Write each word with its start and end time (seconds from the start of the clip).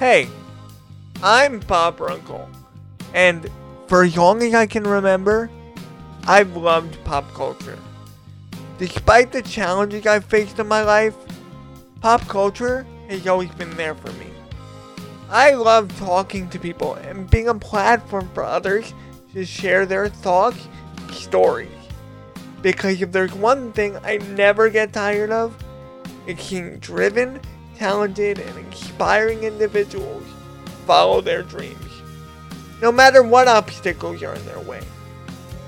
Hey, 0.00 0.30
I'm 1.22 1.60
Bob 1.60 2.00
Runkle, 2.00 2.48
and 3.12 3.50
for 3.86 4.02
as 4.02 4.16
long 4.16 4.42
as 4.42 4.54
I 4.54 4.64
can 4.64 4.84
remember, 4.84 5.50
I've 6.26 6.56
loved 6.56 6.96
pop 7.04 7.30
culture. 7.34 7.78
Despite 8.78 9.30
the 9.30 9.42
challenges 9.42 10.06
I've 10.06 10.24
faced 10.24 10.58
in 10.58 10.66
my 10.68 10.82
life, 10.84 11.14
pop 12.00 12.22
culture 12.28 12.86
has 13.10 13.26
always 13.26 13.50
been 13.50 13.76
there 13.76 13.94
for 13.94 14.10
me. 14.12 14.28
I 15.28 15.52
love 15.52 15.94
talking 15.98 16.48
to 16.48 16.58
people 16.58 16.94
and 16.94 17.28
being 17.28 17.48
a 17.48 17.54
platform 17.54 18.30
for 18.32 18.42
others 18.42 18.94
to 19.34 19.44
share 19.44 19.84
their 19.84 20.08
thoughts, 20.08 20.66
stories. 21.10 21.68
Because 22.62 23.02
if 23.02 23.12
there's 23.12 23.34
one 23.34 23.70
thing 23.74 23.98
I 24.02 24.16
never 24.16 24.70
get 24.70 24.94
tired 24.94 25.30
of, 25.30 25.62
it's 26.26 26.48
being 26.48 26.78
driven, 26.78 27.38
talented, 27.80 28.38
and 28.38 28.58
inspiring 28.58 29.42
individuals 29.42 30.22
follow 30.86 31.22
their 31.22 31.42
dreams, 31.42 32.02
no 32.82 32.92
matter 32.92 33.22
what 33.22 33.48
obstacles 33.48 34.22
are 34.22 34.34
in 34.34 34.44
their 34.44 34.60
way. 34.60 34.82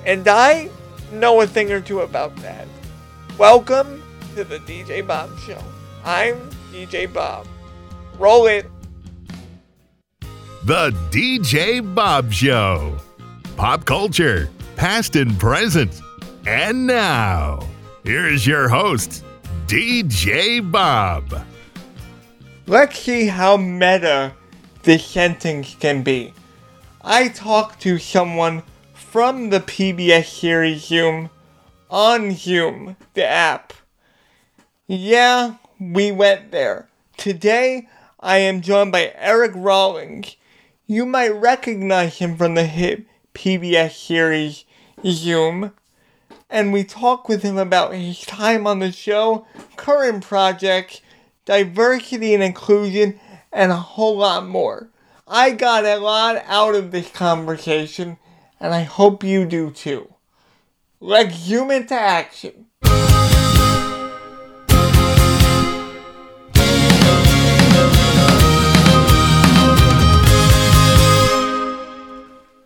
And 0.05 0.29
I 0.29 0.69
know 1.11 1.41
a 1.41 1.47
thing 1.47 1.73
or 1.73 1.81
two 1.81 2.01
about 2.01 2.37
that. 2.37 2.69
Welcome 3.39 4.03
to 4.35 4.45
the 4.45 4.59
DJ 4.59 5.07
Bob 5.07 5.31
Show. 5.39 5.59
I'm 6.05 6.51
DJ 6.71 7.11
Bob. 7.11 7.47
Roll 8.19 8.47
it. 8.47 8.67
The 10.65 10.91
DJ 11.11 11.95
Bob 11.95 12.31
Show. 12.31 12.95
Pop 13.57 13.87
culture, 13.87 14.51
past 14.77 15.17
and 15.17 15.41
present. 15.41 16.03
And 16.45 16.87
now, 16.87 17.67
here 18.05 18.27
is 18.27 18.47
your 18.47 18.69
host, 18.69 19.25
DJ 19.67 20.61
Bob. 20.71 21.43
Let's 22.69 23.01
see 23.01 23.27
how 23.27 23.57
meta 23.57 24.35
this 24.85 25.05
sentence 25.05 25.75
can 25.81 26.05
be. 26.05 26.33
I 27.03 27.27
talked 27.27 27.83
to 27.83 27.99
someone 27.99 28.63
from 28.95 29.51
the 29.51 29.59
PBS 29.59 30.27
series 30.27 30.85
Zoom 30.85 31.31
on 31.91 32.31
Zoom, 32.37 32.97
the 33.15 33.27
app. 33.27 33.73
Yeah, 34.87 35.57
we 35.81 36.13
went 36.13 36.53
there. 36.53 36.89
Today, 37.17 37.89
I 38.21 38.39
am 38.39 38.61
joined 38.61 38.93
by 38.93 39.13
Eric 39.17 39.53
Rollins. 39.57 40.37
You 40.87 41.05
might 41.05 41.31
recognize 41.31 42.19
him 42.19 42.37
from 42.37 42.55
the 42.55 42.65
hit 42.65 43.05
PBS 43.35 43.91
series 43.91 44.65
Zoom. 45.05 45.73
And 46.49 46.73
we 46.73 46.85
talk 46.85 47.29
with 47.29 47.43
him 47.43 47.59
about 47.59 47.95
his 47.95 48.21
time 48.21 48.69
on 48.69 48.79
the 48.79 48.93
show, 48.93 49.47
current 49.75 50.23
projects, 50.23 51.01
diversity 51.45 52.35
and 52.35 52.43
inclusion, 52.43 53.19
and 53.53 53.73
a 53.73 53.77
whole 53.77 54.17
lot 54.19 54.47
more. 54.47 54.91
I 55.27 55.51
got 55.51 55.85
a 55.85 55.97
lot 55.97 56.43
out 56.47 56.75
of 56.75 56.91
this 56.91 57.11
conversation, 57.11 58.19
and 58.61 58.75
I 58.75 58.83
hope 58.83 59.25
you 59.25 59.45
do 59.47 59.71
too. 59.71 60.15
Let's 61.01 61.35
zoom 61.37 61.71
into 61.71 61.95
action. 61.95 62.67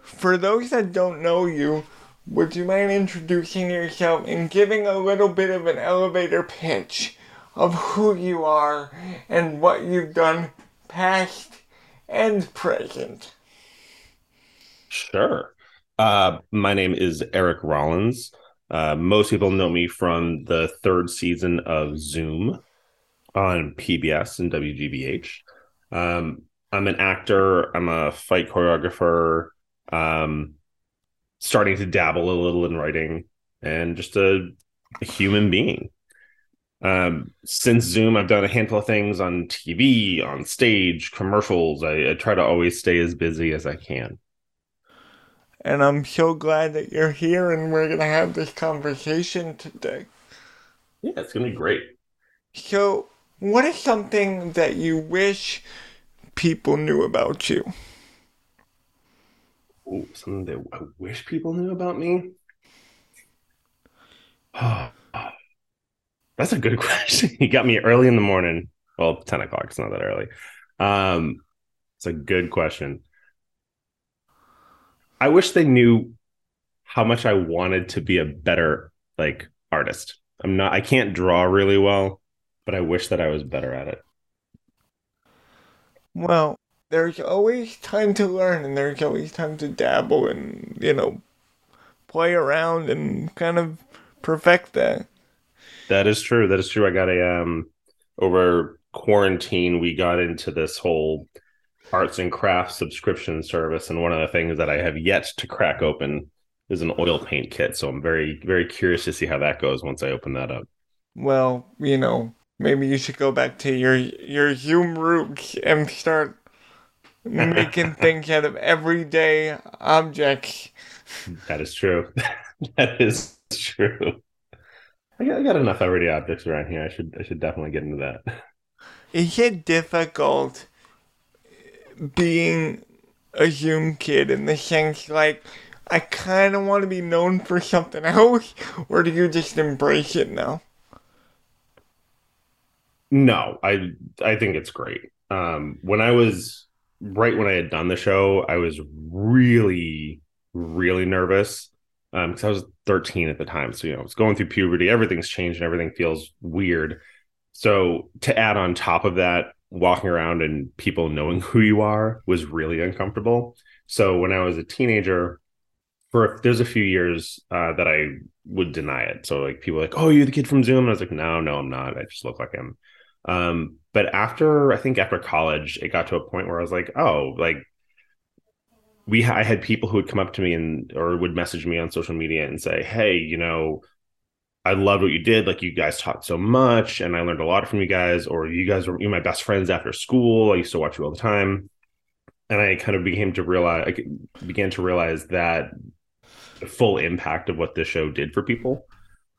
For 0.02 0.36
those 0.36 0.70
that 0.70 0.92
don't 0.92 1.22
know 1.22 1.46
you, 1.46 1.84
would 2.26 2.56
you 2.56 2.64
mind 2.64 2.90
introducing 2.90 3.70
yourself 3.70 4.26
and 4.26 4.50
giving 4.50 4.86
a 4.86 4.98
little 4.98 5.28
bit 5.28 5.50
of 5.50 5.66
an 5.66 5.78
elevator 5.78 6.42
pitch 6.42 7.16
of 7.56 7.74
who 7.74 8.14
you 8.14 8.44
are 8.44 8.90
and 9.28 9.60
what 9.60 9.82
you've 9.82 10.14
done 10.14 10.50
past 10.88 11.62
and 12.08 12.52
present? 12.54 13.34
Sure. 14.88 15.54
Uh, 15.98 16.38
my 16.52 16.74
name 16.74 16.94
is 16.94 17.24
Eric 17.32 17.58
Rollins. 17.62 18.30
Uh, 18.70 18.94
most 18.94 19.30
people 19.30 19.50
know 19.50 19.70
me 19.70 19.88
from 19.88 20.44
the 20.44 20.68
third 20.82 21.08
season 21.08 21.60
of 21.60 21.98
Zoom 21.98 22.60
on 23.34 23.74
PBS 23.76 24.38
and 24.38 24.52
WGBH. 24.52 25.30
Um, 25.92 26.42
I'm 26.72 26.88
an 26.88 26.96
actor. 26.96 27.74
I'm 27.76 27.88
a 27.88 28.12
fight 28.12 28.50
choreographer. 28.50 29.48
Um, 29.92 30.54
starting 31.38 31.76
to 31.76 31.86
dabble 31.86 32.28
a 32.28 32.42
little 32.42 32.66
in 32.66 32.76
writing, 32.76 33.24
and 33.62 33.96
just 33.96 34.16
a, 34.16 34.48
a 35.00 35.04
human 35.04 35.50
being. 35.50 35.90
Um, 36.82 37.32
since 37.44 37.84
Zoom, 37.84 38.16
I've 38.16 38.28
done 38.28 38.44
a 38.44 38.48
handful 38.48 38.78
of 38.78 38.86
things 38.86 39.20
on 39.20 39.48
TV, 39.48 40.22
on 40.22 40.44
stage, 40.44 41.10
commercials. 41.10 41.82
I, 41.82 42.10
I 42.10 42.14
try 42.14 42.34
to 42.34 42.42
always 42.42 42.78
stay 42.78 42.98
as 42.98 43.14
busy 43.14 43.52
as 43.52 43.66
I 43.66 43.76
can 43.76 44.18
and 45.66 45.82
I'm 45.82 46.04
so 46.04 46.32
glad 46.32 46.74
that 46.74 46.92
you're 46.92 47.10
here 47.10 47.50
and 47.50 47.72
we're 47.72 47.88
going 47.88 47.98
to 47.98 48.04
have 48.04 48.34
this 48.34 48.52
conversation 48.52 49.56
today. 49.56 50.06
Yeah, 51.02 51.12
it's 51.16 51.32
going 51.32 51.44
to 51.44 51.50
be 51.50 51.56
great. 51.56 51.82
So, 52.54 53.08
what 53.38 53.64
is 53.64 53.76
something 53.76 54.52
that 54.52 54.76
you 54.76 54.98
wish 54.98 55.62
people 56.34 56.76
knew 56.76 57.02
about 57.02 57.50
you? 57.50 57.72
Ooh, 59.88 60.08
something 60.14 60.44
that 60.44 60.64
I 60.72 60.80
wish 60.98 61.26
people 61.26 61.52
knew 61.54 61.70
about 61.72 61.98
me? 61.98 62.32
That's 66.36 66.52
a 66.52 66.58
good 66.58 66.78
question. 66.80 67.30
you 67.40 67.48
got 67.48 67.66
me 67.66 67.78
early 67.78 68.08
in 68.08 68.16
the 68.16 68.22
morning. 68.22 68.68
Well, 68.98 69.22
10 69.22 69.40
o'clock. 69.40 69.64
It's 69.66 69.78
not 69.78 69.90
that 69.90 70.02
early. 70.02 70.26
Um, 70.78 71.40
it's 71.98 72.06
a 72.06 72.12
good 72.12 72.50
question. 72.50 73.02
I 75.20 75.28
wish 75.28 75.52
they 75.52 75.64
knew 75.64 76.14
how 76.84 77.04
much 77.04 77.26
I 77.26 77.34
wanted 77.34 77.90
to 77.90 78.00
be 78.00 78.18
a 78.18 78.24
better 78.26 78.92
like 79.18 79.48
artist. 79.72 80.18
I'm 80.42 80.56
not 80.56 80.72
I 80.72 80.80
can't 80.80 81.14
draw 81.14 81.44
really 81.44 81.78
well, 81.78 82.20
but 82.66 82.74
I 82.74 82.80
wish 82.80 83.08
that 83.08 83.20
I 83.20 83.28
was 83.28 83.42
better 83.42 83.74
at 83.74 83.88
it. 83.88 84.02
Well, 86.14 86.56
there's 86.90 87.20
always 87.20 87.76
time 87.76 88.12
to 88.14 88.26
learn 88.26 88.64
and 88.64 88.76
there's 88.76 89.02
always 89.02 89.30
time 89.32 89.56
to 89.58 89.68
dabble 89.68 90.26
and, 90.26 90.76
you 90.80 90.92
know, 90.92 91.20
play 92.08 92.34
around 92.34 92.90
and 92.90 93.34
kind 93.36 93.58
of 93.58 93.78
perfect 94.22 94.74
that. 94.74 95.06
That 95.88 96.06
is 96.06 96.22
true. 96.22 96.48
That 96.48 96.58
is 96.58 96.68
true. 96.68 96.86
I 96.86 96.90
got 96.90 97.08
a 97.08 97.40
um 97.40 97.70
over 98.18 98.80
quarantine 98.92 99.78
we 99.78 99.94
got 99.94 100.18
into 100.20 100.50
this 100.50 100.78
whole 100.78 101.28
arts 101.92 102.18
and 102.18 102.32
crafts 102.32 102.76
subscription 102.76 103.42
service, 103.42 103.90
and 103.90 104.02
one 104.02 104.12
of 104.12 104.20
the 104.20 104.28
things 104.28 104.58
that 104.58 104.70
I 104.70 104.78
have 104.78 104.96
yet 104.98 105.26
to 105.36 105.46
crack 105.46 105.82
open 105.82 106.30
is 106.68 106.82
an 106.82 106.92
oil 106.98 107.18
paint 107.18 107.50
kit. 107.50 107.76
So 107.76 107.88
I'm 107.88 108.02
very 108.02 108.40
very 108.44 108.66
curious 108.66 109.04
to 109.04 109.12
see 109.12 109.26
how 109.26 109.38
that 109.38 109.60
goes 109.60 109.82
once 109.82 110.02
I 110.02 110.10
open 110.10 110.34
that 110.34 110.50
up. 110.50 110.64
Well, 111.14 111.66
you 111.78 111.98
know, 111.98 112.34
maybe 112.58 112.86
you 112.86 112.98
should 112.98 113.16
go 113.16 113.32
back 113.32 113.58
to 113.58 113.72
your 113.72 113.96
your 113.96 114.54
Zoom 114.54 114.98
roots 114.98 115.56
and 115.62 115.90
start 115.90 116.38
making 117.24 117.94
things 118.00 118.30
out 118.30 118.44
of 118.44 118.56
everyday 118.56 119.58
objects. 119.80 120.70
That 121.48 121.60
is 121.60 121.74
true. 121.74 122.12
that 122.76 123.00
is 123.00 123.38
true. 123.50 124.22
I 125.18 125.24
got, 125.24 125.38
I 125.38 125.42
got 125.42 125.56
enough 125.56 125.82
everyday 125.82 126.08
objects 126.08 126.46
around 126.46 126.70
here. 126.70 126.82
I 126.82 126.88
should 126.88 127.16
I 127.18 127.22
should 127.22 127.40
definitely 127.40 127.70
get 127.72 127.82
into 127.82 127.96
that. 127.98 128.22
Is 129.12 129.36
it 129.40 129.64
difficult 129.64 130.66
being 132.14 132.84
a 133.34 133.50
Zoom 133.50 133.96
kid 133.96 134.30
in 134.30 134.46
the 134.46 134.56
sense 134.56 135.08
like 135.08 135.42
I 135.88 136.00
kind 136.00 136.54
of 136.54 136.64
want 136.66 136.82
to 136.82 136.88
be 136.88 137.00
known 137.00 137.38
for 137.40 137.60
something 137.60 138.04
else, 138.04 138.54
or 138.88 139.02
do 139.02 139.10
you 139.10 139.28
just 139.28 139.56
embrace 139.56 140.16
it 140.16 140.30
now? 140.30 140.62
No, 143.10 143.58
I 143.62 143.92
I 144.22 144.36
think 144.36 144.56
it's 144.56 144.70
great. 144.70 145.00
Um, 145.30 145.78
when 145.82 146.00
I 146.00 146.10
was 146.12 146.66
right 147.00 147.36
when 147.36 147.46
I 147.46 147.52
had 147.52 147.70
done 147.70 147.88
the 147.88 147.96
show, 147.96 148.42
I 148.42 148.56
was 148.56 148.80
really 149.10 150.20
really 150.54 151.04
nervous 151.04 151.70
because 152.16 152.44
um, 152.44 152.48
I 152.48 152.52
was 152.52 152.64
13 152.86 153.28
at 153.28 153.38
the 153.38 153.44
time. 153.44 153.72
So 153.72 153.86
you 153.86 153.92
know, 153.92 154.00
I 154.00 154.02
was 154.02 154.14
going 154.14 154.36
through 154.36 154.46
puberty. 154.46 154.88
Everything's 154.88 155.28
changed 155.28 155.58
and 155.58 155.66
everything 155.66 155.90
feels 155.90 156.32
weird. 156.40 157.00
So 157.52 158.10
to 158.22 158.38
add 158.38 158.56
on 158.56 158.74
top 158.74 159.04
of 159.04 159.16
that, 159.16 159.46
walking 159.70 160.08
around 160.08 160.42
and 160.42 160.74
people 160.76 161.08
knowing 161.08 161.40
who 161.40 161.60
you 161.60 161.80
are 161.80 162.22
was 162.26 162.44
really 162.44 162.80
uncomfortable. 162.80 163.56
So 163.86 164.18
when 164.18 164.32
I 164.32 164.38
was 164.40 164.56
a 164.56 164.64
teenager, 164.64 165.40
for 166.12 166.40
there's 166.42 166.60
a 166.60 166.64
few 166.64 166.84
years 166.84 167.40
uh, 167.50 167.72
that 167.74 167.88
I 167.88 168.06
would 168.46 168.72
deny 168.72 169.02
it. 169.02 169.26
So 169.26 169.42
like 169.42 169.60
people 169.60 169.80
like, 169.80 169.98
oh, 169.98 170.08
you're 170.08 170.24
the 170.24 170.32
kid 170.32 170.48
from 170.48 170.64
Zoom. 170.64 170.80
And 170.80 170.88
I 170.88 170.90
was 170.90 171.00
like, 171.00 171.12
no, 171.12 171.40
no, 171.40 171.58
I'm 171.58 171.68
not. 171.68 171.98
I 171.98 172.04
just 172.04 172.24
look 172.24 172.38
like 172.38 172.52
him. 172.52 172.78
Um, 173.24 173.76
but 173.92 174.14
after 174.14 174.72
I 174.72 174.76
think 174.76 174.98
after 174.98 175.18
college, 175.18 175.78
it 175.82 175.88
got 175.88 176.06
to 176.08 176.16
a 176.16 176.30
point 176.30 176.46
where 176.46 176.58
I 176.58 176.62
was 176.62 176.72
like, 176.72 176.92
oh, 176.96 177.34
like 177.36 177.56
we 179.06 179.24
I 179.24 179.44
had 179.44 179.62
people 179.62 179.88
who 179.88 179.96
would 179.96 180.08
come 180.08 180.18
up 180.18 180.32
to 180.34 180.42
me 180.42 180.52
and 180.52 180.92
or 180.94 181.16
would 181.16 181.34
message 181.34 181.66
me 181.66 181.78
on 181.78 181.90
social 181.90 182.14
media 182.14 182.46
and 182.46 182.60
say, 182.60 182.82
hey, 182.82 183.14
you 183.14 183.36
know, 183.36 183.82
I 184.64 184.72
loved 184.72 185.04
what 185.04 185.12
you 185.12 185.20
did. 185.20 185.46
Like 185.46 185.62
you 185.62 185.72
guys 185.72 185.98
taught 185.98 186.24
so 186.24 186.36
much, 186.36 187.00
and 187.00 187.16
I 187.16 187.20
learned 187.20 187.40
a 187.40 187.46
lot 187.46 187.68
from 187.68 187.80
you 187.80 187.86
guys. 187.86 188.26
Or 188.26 188.48
you 188.48 188.66
guys 188.66 188.88
were 188.88 189.00
you 189.00 189.08
my 189.08 189.20
best 189.20 189.44
friends 189.44 189.70
after 189.70 189.92
school. 189.92 190.52
I 190.52 190.56
used 190.56 190.72
to 190.72 190.80
watch 190.80 190.98
you 190.98 191.04
all 191.04 191.12
the 191.12 191.18
time, 191.18 191.70
and 192.50 192.60
I 192.60 192.74
kind 192.74 192.96
of 192.96 193.04
became 193.04 193.32
to 193.34 193.44
realize 193.44 193.94
I 194.34 194.44
began 194.44 194.70
to 194.70 194.82
realize 194.82 195.26
that 195.28 195.70
the 196.58 196.66
full 196.66 196.98
impact 196.98 197.48
of 197.48 197.58
what 197.58 197.76
this 197.76 197.86
show 197.86 198.10
did 198.10 198.32
for 198.32 198.42
people. 198.42 198.86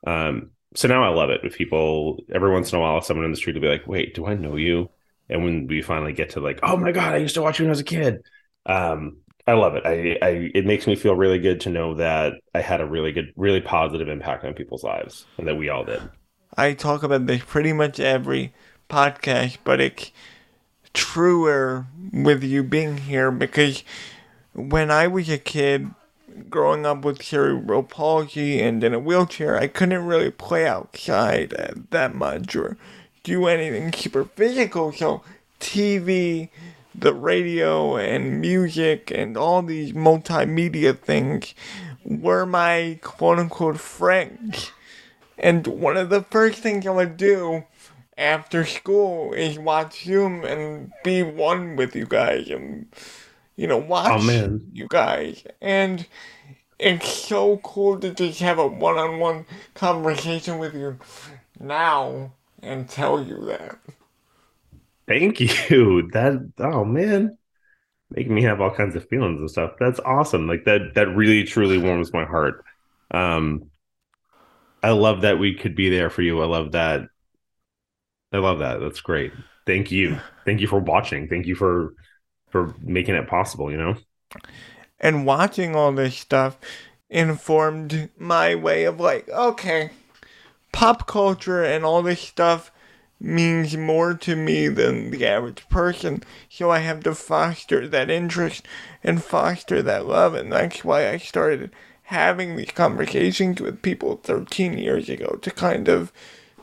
Um, 0.06 0.52
so 0.74 0.88
now 0.88 1.04
I 1.04 1.14
love 1.14 1.28
it. 1.28 1.42
If 1.44 1.58
people 1.58 2.20
every 2.32 2.50
once 2.50 2.72
in 2.72 2.78
a 2.78 2.80
while, 2.80 3.02
someone 3.02 3.26
in 3.26 3.32
the 3.32 3.36
street 3.36 3.54
will 3.54 3.62
be 3.62 3.68
like, 3.68 3.86
"Wait, 3.86 4.14
do 4.14 4.24
I 4.24 4.34
know 4.34 4.56
you?" 4.56 4.88
And 5.28 5.44
when 5.44 5.66
we 5.66 5.82
finally 5.82 6.14
get 6.14 6.30
to 6.30 6.40
like, 6.40 6.60
"Oh 6.62 6.78
my 6.78 6.92
god, 6.92 7.12
I 7.12 7.18
used 7.18 7.34
to 7.34 7.42
watch 7.42 7.58
you 7.58 7.66
when 7.66 7.70
I 7.70 7.72
was 7.72 7.80
a 7.80 7.84
kid," 7.84 8.22
um, 8.64 9.18
I 9.48 9.54
love 9.54 9.76
it. 9.76 9.86
I, 9.86 10.18
I 10.20 10.50
it 10.54 10.66
makes 10.66 10.86
me 10.86 10.94
feel 10.94 11.14
really 11.14 11.38
good 11.38 11.58
to 11.62 11.70
know 11.70 11.94
that 11.94 12.34
I 12.54 12.60
had 12.60 12.82
a 12.82 12.86
really 12.86 13.12
good, 13.12 13.32
really 13.34 13.62
positive 13.62 14.06
impact 14.06 14.44
on 14.44 14.52
people's 14.52 14.84
lives, 14.84 15.24
and 15.38 15.48
that 15.48 15.56
we 15.56 15.70
all 15.70 15.84
did. 15.84 16.02
I 16.58 16.74
talk 16.74 17.02
about 17.02 17.26
this 17.26 17.42
pretty 17.46 17.72
much 17.72 17.98
every 17.98 18.52
podcast, 18.90 19.56
but 19.64 19.80
it's 19.80 20.10
truer 20.92 21.86
with 22.12 22.44
you 22.44 22.62
being 22.62 22.98
here 22.98 23.30
because 23.30 23.84
when 24.52 24.90
I 24.90 25.06
was 25.06 25.30
a 25.30 25.38
kid, 25.38 25.94
growing 26.50 26.84
up 26.84 27.02
with 27.02 27.22
cerebral 27.22 27.84
palsy 27.84 28.60
and 28.60 28.84
in 28.84 28.92
a 28.92 28.98
wheelchair, 28.98 29.56
I 29.56 29.66
couldn't 29.66 30.04
really 30.04 30.30
play 30.30 30.66
outside 30.66 31.86
that 31.90 32.14
much 32.14 32.54
or 32.54 32.76
do 33.22 33.46
anything 33.46 33.94
super 33.94 34.24
physical. 34.24 34.92
So 34.92 35.22
TV, 35.58 36.50
the 36.94 37.14
radio, 37.14 37.96
and 37.96 38.40
music 38.40 39.10
and 39.14 39.36
all 39.36 39.62
these 39.62 39.92
multimedia 39.92 40.98
things 40.98 41.54
were 42.04 42.46
my 42.46 42.98
quote 43.02 43.38
unquote 43.38 43.80
friends. 43.80 44.72
And 45.38 45.66
one 45.66 45.96
of 45.96 46.10
the 46.10 46.22
first 46.22 46.58
things 46.58 46.86
I 46.86 46.90
would 46.90 47.16
do 47.16 47.64
after 48.16 48.64
school 48.64 49.32
is 49.32 49.58
watch 49.58 50.04
Zoom 50.04 50.44
and 50.44 50.90
be 51.04 51.22
one 51.22 51.76
with 51.76 51.94
you 51.94 52.04
guys 52.04 52.48
and 52.50 52.86
you 53.54 53.68
know 53.68 53.78
watch 53.78 54.10
Oh 54.10 54.60
you 54.72 54.88
guys. 54.88 55.44
And 55.60 56.06
it's 56.78 57.08
so 57.08 57.58
cool 57.58 57.98
to 58.00 58.12
just 58.12 58.40
have 58.40 58.58
a 58.58 58.66
one-on-one 58.66 59.46
conversation 59.74 60.58
with 60.58 60.74
you 60.74 60.98
now 61.58 62.32
and 62.62 62.88
tell 62.88 63.22
you 63.22 63.44
that 63.46 63.78
Thank 65.08 65.40
you. 65.70 66.10
That 66.12 66.52
oh 66.58 66.84
man, 66.84 67.38
making 68.10 68.34
me 68.34 68.42
have 68.42 68.60
all 68.60 68.70
kinds 68.70 68.94
of 68.96 69.08
feelings 69.08 69.40
and 69.40 69.50
stuff. 69.50 69.72
That's 69.80 70.00
awesome. 70.00 70.46
Like 70.46 70.64
that. 70.64 70.94
That 70.94 71.08
really 71.08 71.44
truly 71.44 71.78
warms 71.78 72.12
my 72.12 72.24
heart. 72.24 72.64
Um, 73.10 73.70
I 74.82 74.90
love 74.90 75.22
that 75.22 75.38
we 75.38 75.54
could 75.54 75.74
be 75.74 75.90
there 75.90 76.10
for 76.10 76.22
you. 76.22 76.40
I 76.42 76.46
love 76.46 76.72
that. 76.72 77.02
I 78.32 78.38
love 78.38 78.60
that. 78.60 78.80
That's 78.80 79.00
great. 79.00 79.32
Thank 79.66 79.90
you. 79.90 80.18
Thank 80.44 80.60
you 80.60 80.68
for 80.68 80.78
watching. 80.78 81.28
Thank 81.28 81.46
you 81.46 81.54
for 81.54 81.94
for 82.50 82.74
making 82.80 83.14
it 83.16 83.28
possible. 83.28 83.70
You 83.70 83.78
know. 83.78 83.96
and 85.00 85.26
watching 85.26 85.74
all 85.76 85.92
this 85.92 86.16
stuff 86.16 86.58
informed 87.10 88.10
my 88.18 88.54
way 88.54 88.84
of 88.84 89.00
like 89.00 89.28
okay 89.30 89.90
pop 90.72 91.06
culture 91.06 91.64
and 91.64 91.84
all 91.84 92.02
this 92.02 92.20
stuff 92.20 92.70
means 93.20 93.76
more 93.76 94.14
to 94.14 94.36
me 94.36 94.68
than 94.68 95.10
the 95.10 95.26
average 95.26 95.68
person 95.68 96.22
so 96.48 96.70
i 96.70 96.78
have 96.78 97.02
to 97.02 97.14
foster 97.14 97.88
that 97.88 98.10
interest 98.10 98.64
and 99.02 99.24
foster 99.24 99.82
that 99.82 100.06
love 100.06 100.34
and 100.34 100.52
that's 100.52 100.84
why 100.84 101.08
i 101.08 101.16
started 101.16 101.70
having 102.04 102.56
these 102.56 102.70
conversations 102.70 103.60
with 103.60 103.82
people 103.82 104.16
13 104.22 104.78
years 104.78 105.10
ago 105.10 105.38
to 105.42 105.50
kind 105.50 105.88
of 105.88 106.10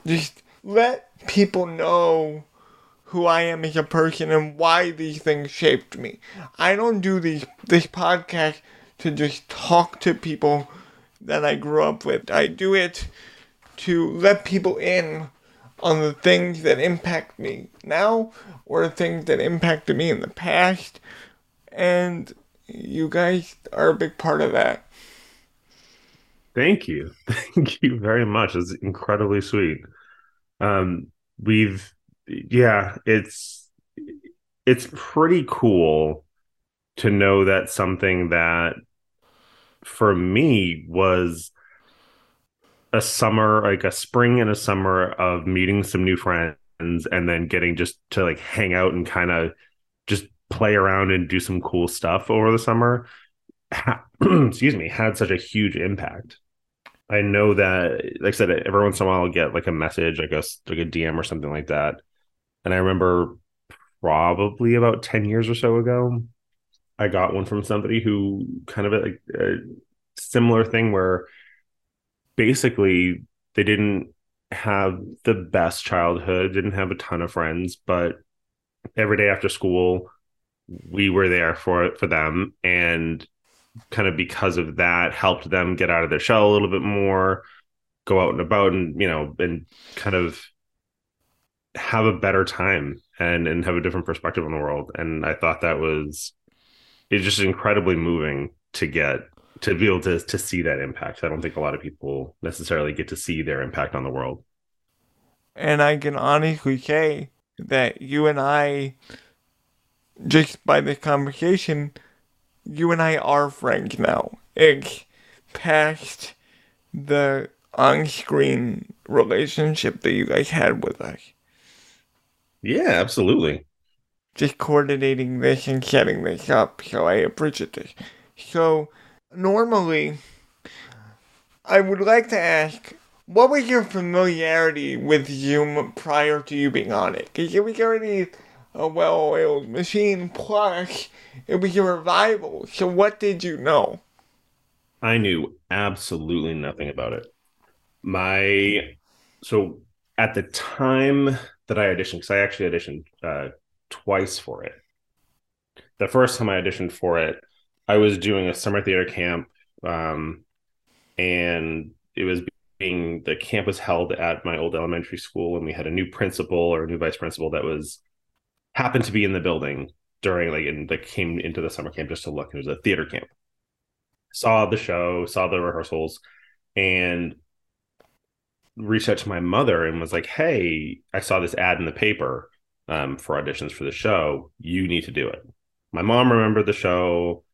just 0.06 0.42
let 0.64 1.10
people 1.28 1.68
know 1.68 2.44
who 3.06 3.26
I 3.26 3.42
am 3.42 3.64
as 3.64 3.78
a 3.78 3.84
person 3.84 4.32
and 4.32 4.58
why 4.58 4.92
these 4.92 5.22
things 5.22 5.52
shaped 5.52 5.98
me. 5.98 6.20
I 6.58 6.76
don't 6.76 7.00
do 7.00 7.20
these 7.20 7.46
this 7.68 7.86
podcast 7.86 8.62
to 8.98 9.12
just 9.12 9.48
talk 9.48 10.00
to 10.02 10.14
people 10.14 10.70
that 11.22 11.46
I 11.46 11.56
grew 11.56 11.84
up 11.84 12.06
with. 12.06 12.32
I 12.32 12.48
do 12.48 12.74
it 12.74 13.08
to 13.78 14.10
let 14.12 14.46
people 14.46 14.78
in 14.78 15.30
on 15.86 16.02
the 16.02 16.14
things 16.14 16.64
that 16.64 16.80
impact 16.80 17.38
me 17.38 17.68
now 17.84 18.32
or 18.66 18.90
things 18.90 19.26
that 19.26 19.40
impacted 19.40 19.96
me 19.96 20.10
in 20.10 20.20
the 20.20 20.28
past. 20.28 21.00
And 21.72 22.34
you 22.66 23.08
guys 23.08 23.56
are 23.72 23.90
a 23.90 23.96
big 23.96 24.18
part 24.18 24.42
of 24.42 24.52
that. 24.54 24.84
Thank 26.56 26.88
you. 26.88 27.12
Thank 27.28 27.84
you 27.84 28.00
very 28.00 28.26
much. 28.26 28.56
It's 28.56 28.74
incredibly 28.82 29.42
sweet. 29.42 29.78
Um, 30.60 31.12
we've, 31.40 31.94
yeah, 32.28 32.98
it's, 33.06 33.70
it's 34.66 34.88
pretty 34.92 35.46
cool 35.48 36.26
to 36.98 37.12
know 37.12 37.46
that 37.46 37.70
something 37.70 38.30
that 38.30 38.74
for 39.84 40.16
me 40.16 40.84
was 40.88 41.52
a 42.96 43.02
summer, 43.02 43.62
like 43.62 43.84
a 43.84 43.92
spring 43.92 44.40
and 44.40 44.50
a 44.50 44.56
summer 44.56 45.12
of 45.12 45.46
meeting 45.46 45.84
some 45.84 46.04
new 46.04 46.18
friends 46.18 46.58
and 46.80 47.30
then 47.30 47.48
getting 47.48 47.76
just 47.76 47.98
to 48.12 48.24
like 48.24 48.40
hang 48.40 48.74
out 48.74 48.94
and 48.94 49.06
kind 49.06 49.32
of 49.32 49.54
just 50.08 50.26
play 50.50 50.76
around 50.76 51.12
and 51.12 51.30
do 51.30 51.40
some 51.40 51.62
cool 51.62 51.88
stuff 51.88 52.30
over 52.30 52.52
the 52.52 52.60
summer. 52.60 53.08
Excuse 54.22 54.76
me, 54.76 54.90
had 54.90 55.18
such 55.18 55.32
a 55.32 55.38
huge 55.38 55.76
impact. 55.76 56.38
I 57.10 57.22
know 57.22 57.54
that, 57.54 58.02
like 58.20 58.34
I 58.34 58.38
said, 58.38 58.50
every 58.50 58.84
once 58.84 59.00
in 59.00 59.06
a 59.06 59.10
while 59.10 59.22
I'll 59.22 59.32
get 59.32 59.54
like 59.54 59.68
a 59.68 59.72
message, 59.72 60.20
I 60.20 60.26
guess 60.26 60.60
like 60.68 60.80
a 60.80 60.86
DM 60.86 61.18
or 61.18 61.24
something 61.24 61.50
like 61.50 61.68
that. 61.68 62.02
And 62.64 62.74
I 62.74 62.78
remember 62.78 63.38
probably 64.02 64.76
about 64.76 65.04
10 65.04 65.26
years 65.26 65.50
or 65.50 65.56
so 65.56 65.78
ago, 65.78 66.24
I 66.98 67.08
got 67.08 67.34
one 67.34 67.46
from 67.46 67.64
somebody 67.64 68.02
who 68.02 68.48
kind 68.66 68.88
of 68.88 69.04
like 69.04 69.22
a 69.36 69.58
similar 70.18 70.66
thing 70.66 70.92
where 70.92 71.26
basically 72.36 73.24
they 73.56 73.64
didn't 73.64 74.14
have 74.52 75.00
the 75.24 75.34
best 75.34 75.84
childhood, 75.84 76.54
didn't 76.54 76.74
have 76.74 76.92
a 76.92 76.96
ton 76.96 77.22
of 77.22 77.32
friends, 77.32 77.76
but 77.76 78.20
every 78.96 79.18
day 79.18 79.30
after 79.30 79.50
school, 79.50 80.10
we 80.90 81.10
were 81.10 81.30
there 81.30 81.56
for 81.56 81.96
for 81.96 82.08
them. 82.08 82.54
And 82.64 83.26
kind 83.90 84.08
of 84.08 84.16
because 84.16 84.58
of 84.58 84.78
that 84.78 85.14
helped 85.14 85.50
them 85.50 85.76
get 85.76 85.90
out 85.90 86.04
of 86.04 86.10
their 86.10 86.20
shell 86.20 86.50
a 86.50 86.54
little 86.54 86.70
bit 86.70 86.82
more 86.82 87.44
go 88.06 88.22
out 88.22 88.32
and 88.32 88.40
about 88.40 88.72
and 88.72 89.02
you 89.02 89.08
know 89.08 89.36
and 89.40 89.66
kind 89.96 90.16
of 90.16 90.40
have 91.74 92.06
a 92.06 92.18
better 92.18 92.46
time 92.46 93.02
and 93.20 93.48
and 93.48 93.66
have 93.66 93.76
a 93.76 93.82
different 93.82 94.06
perspective 94.06 94.46
on 94.46 94.52
the 94.52 94.58
world. 94.58 94.92
And 94.96 95.26
i 95.26 95.34
thought 95.34 95.62
that 95.62 95.80
was 95.80 96.34
it's 97.10 97.26
just 97.26 97.40
incredibly 97.40 97.96
moving 97.96 98.52
to 98.74 98.88
get 98.88 99.22
to 99.62 99.76
be 99.76 99.88
able 99.88 100.02
to 100.02 100.20
to 100.20 100.38
see 100.38 100.62
that 100.62 100.80
impact 100.80 101.24
i 101.24 101.30
don't 101.30 101.42
think 101.42 101.56
a 101.56 101.60
lot 101.62 101.74
of 101.76 101.82
people 101.82 102.36
necessarily 102.42 102.94
get 102.94 103.08
to 103.08 103.16
see 103.16 103.42
their 103.42 103.62
impact 103.62 103.96
on 103.96 104.04
the 104.04 104.10
world 104.10 104.44
And 105.56 105.82
I 105.82 105.98
can 105.98 106.16
honestly 106.16 106.78
say 106.78 107.30
that 107.58 108.02
you 108.02 108.28
and 108.28 108.40
I, 108.40 108.96
just 110.28 110.64
by 110.66 110.82
this 110.82 110.98
conversation, 111.00 111.92
you 112.66 112.92
and 112.92 113.02
I 113.02 113.18
are 113.18 113.50
friends 113.52 114.00
now. 114.00 114.38
It's 114.56 115.06
past 115.54 116.34
the 116.94 117.50
on 117.76 118.08
screen 118.08 118.94
relationship 119.10 120.02
that 120.02 120.14
you 120.14 120.26
guys 120.28 120.52
had 120.52 120.84
with 120.84 121.02
us. 121.02 121.34
yeah 122.62 123.00
absolutely 123.02 123.66
Just 124.34 124.58
coordinating 124.58 125.40
this 125.40 125.68
and 125.68 125.84
setting 125.84 126.24
this 126.24 126.50
up, 126.50 126.82
so 126.86 127.06
I 127.08 127.16
appreciate 127.16 127.74
this. 127.74 127.94
So, 128.38 128.90
normally, 129.38 130.18
I 131.64 131.82
would 131.82 132.00
like 132.02 132.30
to 132.30 132.40
ask 132.40 132.94
what 133.26 133.50
was 133.50 133.68
your 133.68 133.84
familiarity 133.84 134.96
with 134.98 135.28
Zoom 135.28 135.92
prior 135.94 136.42
to 136.42 136.56
you 136.56 136.70
being 136.70 136.92
on 136.92 137.16
it? 137.16 137.30
Because 137.34 137.56
it 137.56 137.64
was 137.64 137.80
already 137.80 138.28
a 138.74 138.88
well 138.88 139.20
oiled 139.20 139.70
machine, 139.70 140.30
plus, 140.30 141.10
it 141.48 141.56
was 141.56 141.76
a 141.76 141.84
revival. 141.84 142.68
So, 142.72 142.88
what 142.88 143.20
did 143.20 143.44
you 143.44 143.58
know? 143.58 144.02
I 145.02 145.18
knew 145.18 145.56
absolutely 145.70 146.54
nothing 146.54 146.90
about 146.90 147.14
it. 147.14 147.28
My 148.04 148.96
so 149.44 149.80
at 150.18 150.34
the 150.34 150.44
time 150.44 151.38
that 151.68 151.80
I 151.80 151.86
auditioned, 151.86 152.14
because 152.14 152.32
I 152.32 152.40
actually 152.40 152.70
auditioned 152.70 153.06
uh, 153.24 153.50
twice 153.90 154.40
for 154.40 154.64
it. 154.64 154.74
The 155.98 156.08
first 156.08 156.38
time 156.38 156.50
I 156.50 156.62
auditioned 156.62 156.92
for 156.92 157.20
it, 157.20 157.38
I 157.88 157.98
was 157.98 158.18
doing 158.18 158.48
a 158.48 158.54
summer 158.54 158.82
theater 158.82 159.06
camp, 159.06 159.48
um, 159.84 160.44
and 161.18 161.92
it 162.16 162.24
was 162.24 162.42
being 162.80 163.24
the 163.24 163.36
camp 163.36 163.68
was 163.68 163.80
held 163.80 164.12
at 164.14 164.46
my 164.46 164.58
old 164.58 164.76
elementary 164.76 165.18
school, 165.18 165.58
and 165.58 165.66
we 165.66 165.74
had 165.74 165.88
a 165.88 165.92
new 165.92 166.10
principal 166.12 166.58
or 166.58 166.84
a 166.84 166.88
new 166.88 166.98
vice 166.98 167.18
principal 167.18 167.52
that 167.52 167.64
was 167.64 168.00
happened 168.74 169.06
to 169.06 169.12
be 169.12 169.24
in 169.24 169.34
the 169.34 169.40
building 169.40 169.92
during 170.22 170.52
like 170.52 170.66
and 170.66 170.90
that 170.90 171.06
came 171.06 171.40
into 171.40 171.62
the 171.62 171.70
summer 171.70 171.92
camp 171.92 172.10
just 172.10 172.24
to 172.24 172.32
look. 172.32 172.54
It 172.54 172.58
was 172.58 172.68
a 172.68 172.76
theater 172.78 173.06
camp 173.06 173.28
saw 174.36 174.66
the 174.66 174.78
show, 174.78 175.26
saw 175.26 175.48
the 175.48 175.60
rehearsals, 175.60 176.20
and 176.76 177.36
reached 178.76 179.08
out 179.08 179.18
to 179.20 179.30
my 179.30 179.40
mother 179.40 179.86
and 179.86 180.02
was 180.02 180.12
like, 180.12 180.26
"Hey, 180.26 181.00
I 181.14 181.22
saw 181.22 181.40
this 181.40 181.56
ad 181.56 181.80
in 181.80 181.86
the 181.86 181.92
paper 181.94 182.50
um, 182.90 183.18
for 183.18 183.42
auditions 183.42 183.72
for 183.72 183.86
the 183.86 183.92
show. 183.92 184.52
You 184.60 184.88
need 184.88 185.06
to 185.06 185.12
do 185.12 185.30
it." 185.30 185.42
My 185.94 186.02
mom 186.02 186.32
remembered 186.32 186.66
the 186.66 186.74
show. 186.74 187.45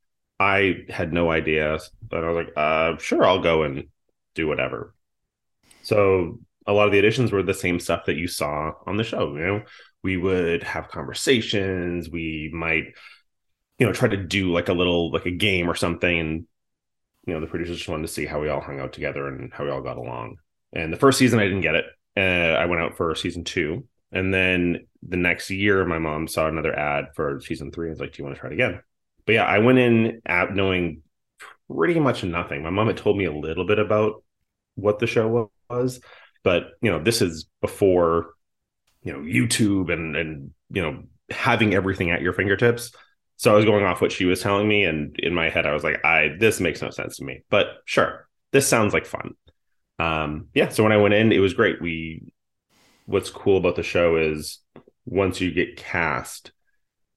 I 0.41 0.85
had 0.89 1.13
no 1.13 1.31
idea, 1.31 1.77
but 2.07 2.23
I 2.23 2.29
was 2.29 2.45
like, 2.45 2.53
uh, 2.57 2.97
"Sure, 2.97 3.23
I'll 3.25 3.41
go 3.41 3.63
and 3.63 3.87
do 4.35 4.47
whatever." 4.47 4.95
So 5.83 6.39
a 6.67 6.73
lot 6.73 6.87
of 6.87 6.91
the 6.93 7.01
auditions 7.01 7.31
were 7.31 7.43
the 7.43 7.53
same 7.53 7.79
stuff 7.79 8.05
that 8.05 8.15
you 8.17 8.27
saw 8.27 8.73
on 8.87 8.97
the 8.97 9.03
show. 9.03 9.35
You 9.35 9.41
know, 9.45 9.63
we 10.03 10.17
would 10.17 10.63
have 10.63 10.89
conversations. 10.89 12.09
We 12.09 12.49
might, 12.53 12.85
you 13.79 13.85
know, 13.85 13.93
try 13.93 14.07
to 14.09 14.17
do 14.17 14.51
like 14.51 14.69
a 14.69 14.73
little 14.73 15.11
like 15.11 15.25
a 15.25 15.31
game 15.31 15.69
or 15.69 15.75
something, 15.75 16.19
and 16.19 16.47
you 17.27 17.33
know, 17.33 17.39
the 17.41 17.47
producers 17.47 17.77
just 17.77 17.89
wanted 17.89 18.07
to 18.07 18.13
see 18.13 18.25
how 18.25 18.41
we 18.41 18.49
all 18.49 18.61
hung 18.61 18.79
out 18.79 18.93
together 18.93 19.27
and 19.27 19.53
how 19.53 19.63
we 19.63 19.69
all 19.71 19.81
got 19.81 19.97
along. 19.97 20.37
And 20.73 20.91
the 20.93 20.97
first 20.97 21.19
season, 21.19 21.39
I 21.39 21.45
didn't 21.45 21.61
get 21.61 21.75
it. 21.75 21.85
Uh, 22.17 22.55
I 22.57 22.65
went 22.65 22.81
out 22.81 22.97
for 22.97 23.15
season 23.15 23.43
two, 23.43 23.85
and 24.11 24.33
then 24.33 24.87
the 25.07 25.17
next 25.17 25.49
year, 25.49 25.85
my 25.85 25.99
mom 25.99 26.27
saw 26.27 26.47
another 26.47 26.77
ad 26.77 27.09
for 27.15 27.41
season 27.41 27.71
three. 27.71 27.87
and 27.87 27.93
was 27.93 27.99
like, 28.01 28.13
"Do 28.13 28.21
you 28.21 28.25
want 28.25 28.35
to 28.35 28.41
try 28.41 28.49
it 28.49 28.53
again?" 28.53 28.81
But 29.25 29.33
yeah, 29.33 29.45
I 29.45 29.59
went 29.59 29.79
in 29.79 30.21
at 30.25 30.53
knowing 30.53 31.01
pretty 31.69 31.99
much 31.99 32.23
nothing. 32.23 32.63
My 32.63 32.69
mom 32.69 32.87
had 32.87 32.97
told 32.97 33.17
me 33.17 33.25
a 33.25 33.31
little 33.31 33.65
bit 33.65 33.79
about 33.79 34.23
what 34.75 34.99
the 34.99 35.07
show 35.07 35.51
was, 35.69 35.99
but 36.43 36.71
you 36.81 36.91
know, 36.91 37.01
this 37.01 37.21
is 37.21 37.47
before 37.61 38.33
you 39.03 39.13
know 39.13 39.19
YouTube 39.19 39.91
and 39.91 40.15
and 40.15 40.51
you 40.69 40.81
know 40.81 41.03
having 41.29 41.73
everything 41.73 42.11
at 42.11 42.21
your 42.21 42.33
fingertips. 42.33 42.91
So 43.37 43.51
I 43.51 43.55
was 43.55 43.65
going 43.65 43.85
off 43.85 44.01
what 44.01 44.11
she 44.11 44.25
was 44.25 44.41
telling 44.41 44.67
me, 44.67 44.83
and 44.83 45.15
in 45.19 45.33
my 45.33 45.49
head, 45.49 45.65
I 45.65 45.73
was 45.73 45.83
like, 45.83 46.03
"I 46.05 46.35
this 46.39 46.59
makes 46.59 46.81
no 46.81 46.89
sense 46.89 47.17
to 47.17 47.25
me." 47.25 47.41
But 47.49 47.67
sure, 47.85 48.27
this 48.51 48.67
sounds 48.67 48.93
like 48.93 49.05
fun. 49.05 49.35
Um, 49.99 50.47
yeah. 50.53 50.69
So 50.69 50.83
when 50.83 50.91
I 50.91 50.97
went 50.97 51.13
in, 51.13 51.31
it 51.31 51.39
was 51.39 51.53
great. 51.53 51.81
We 51.81 52.33
what's 53.05 53.29
cool 53.29 53.57
about 53.57 53.75
the 53.75 53.83
show 53.83 54.17
is 54.17 54.59
once 55.05 55.41
you 55.41 55.51
get 55.51 55.75
cast 55.77 56.51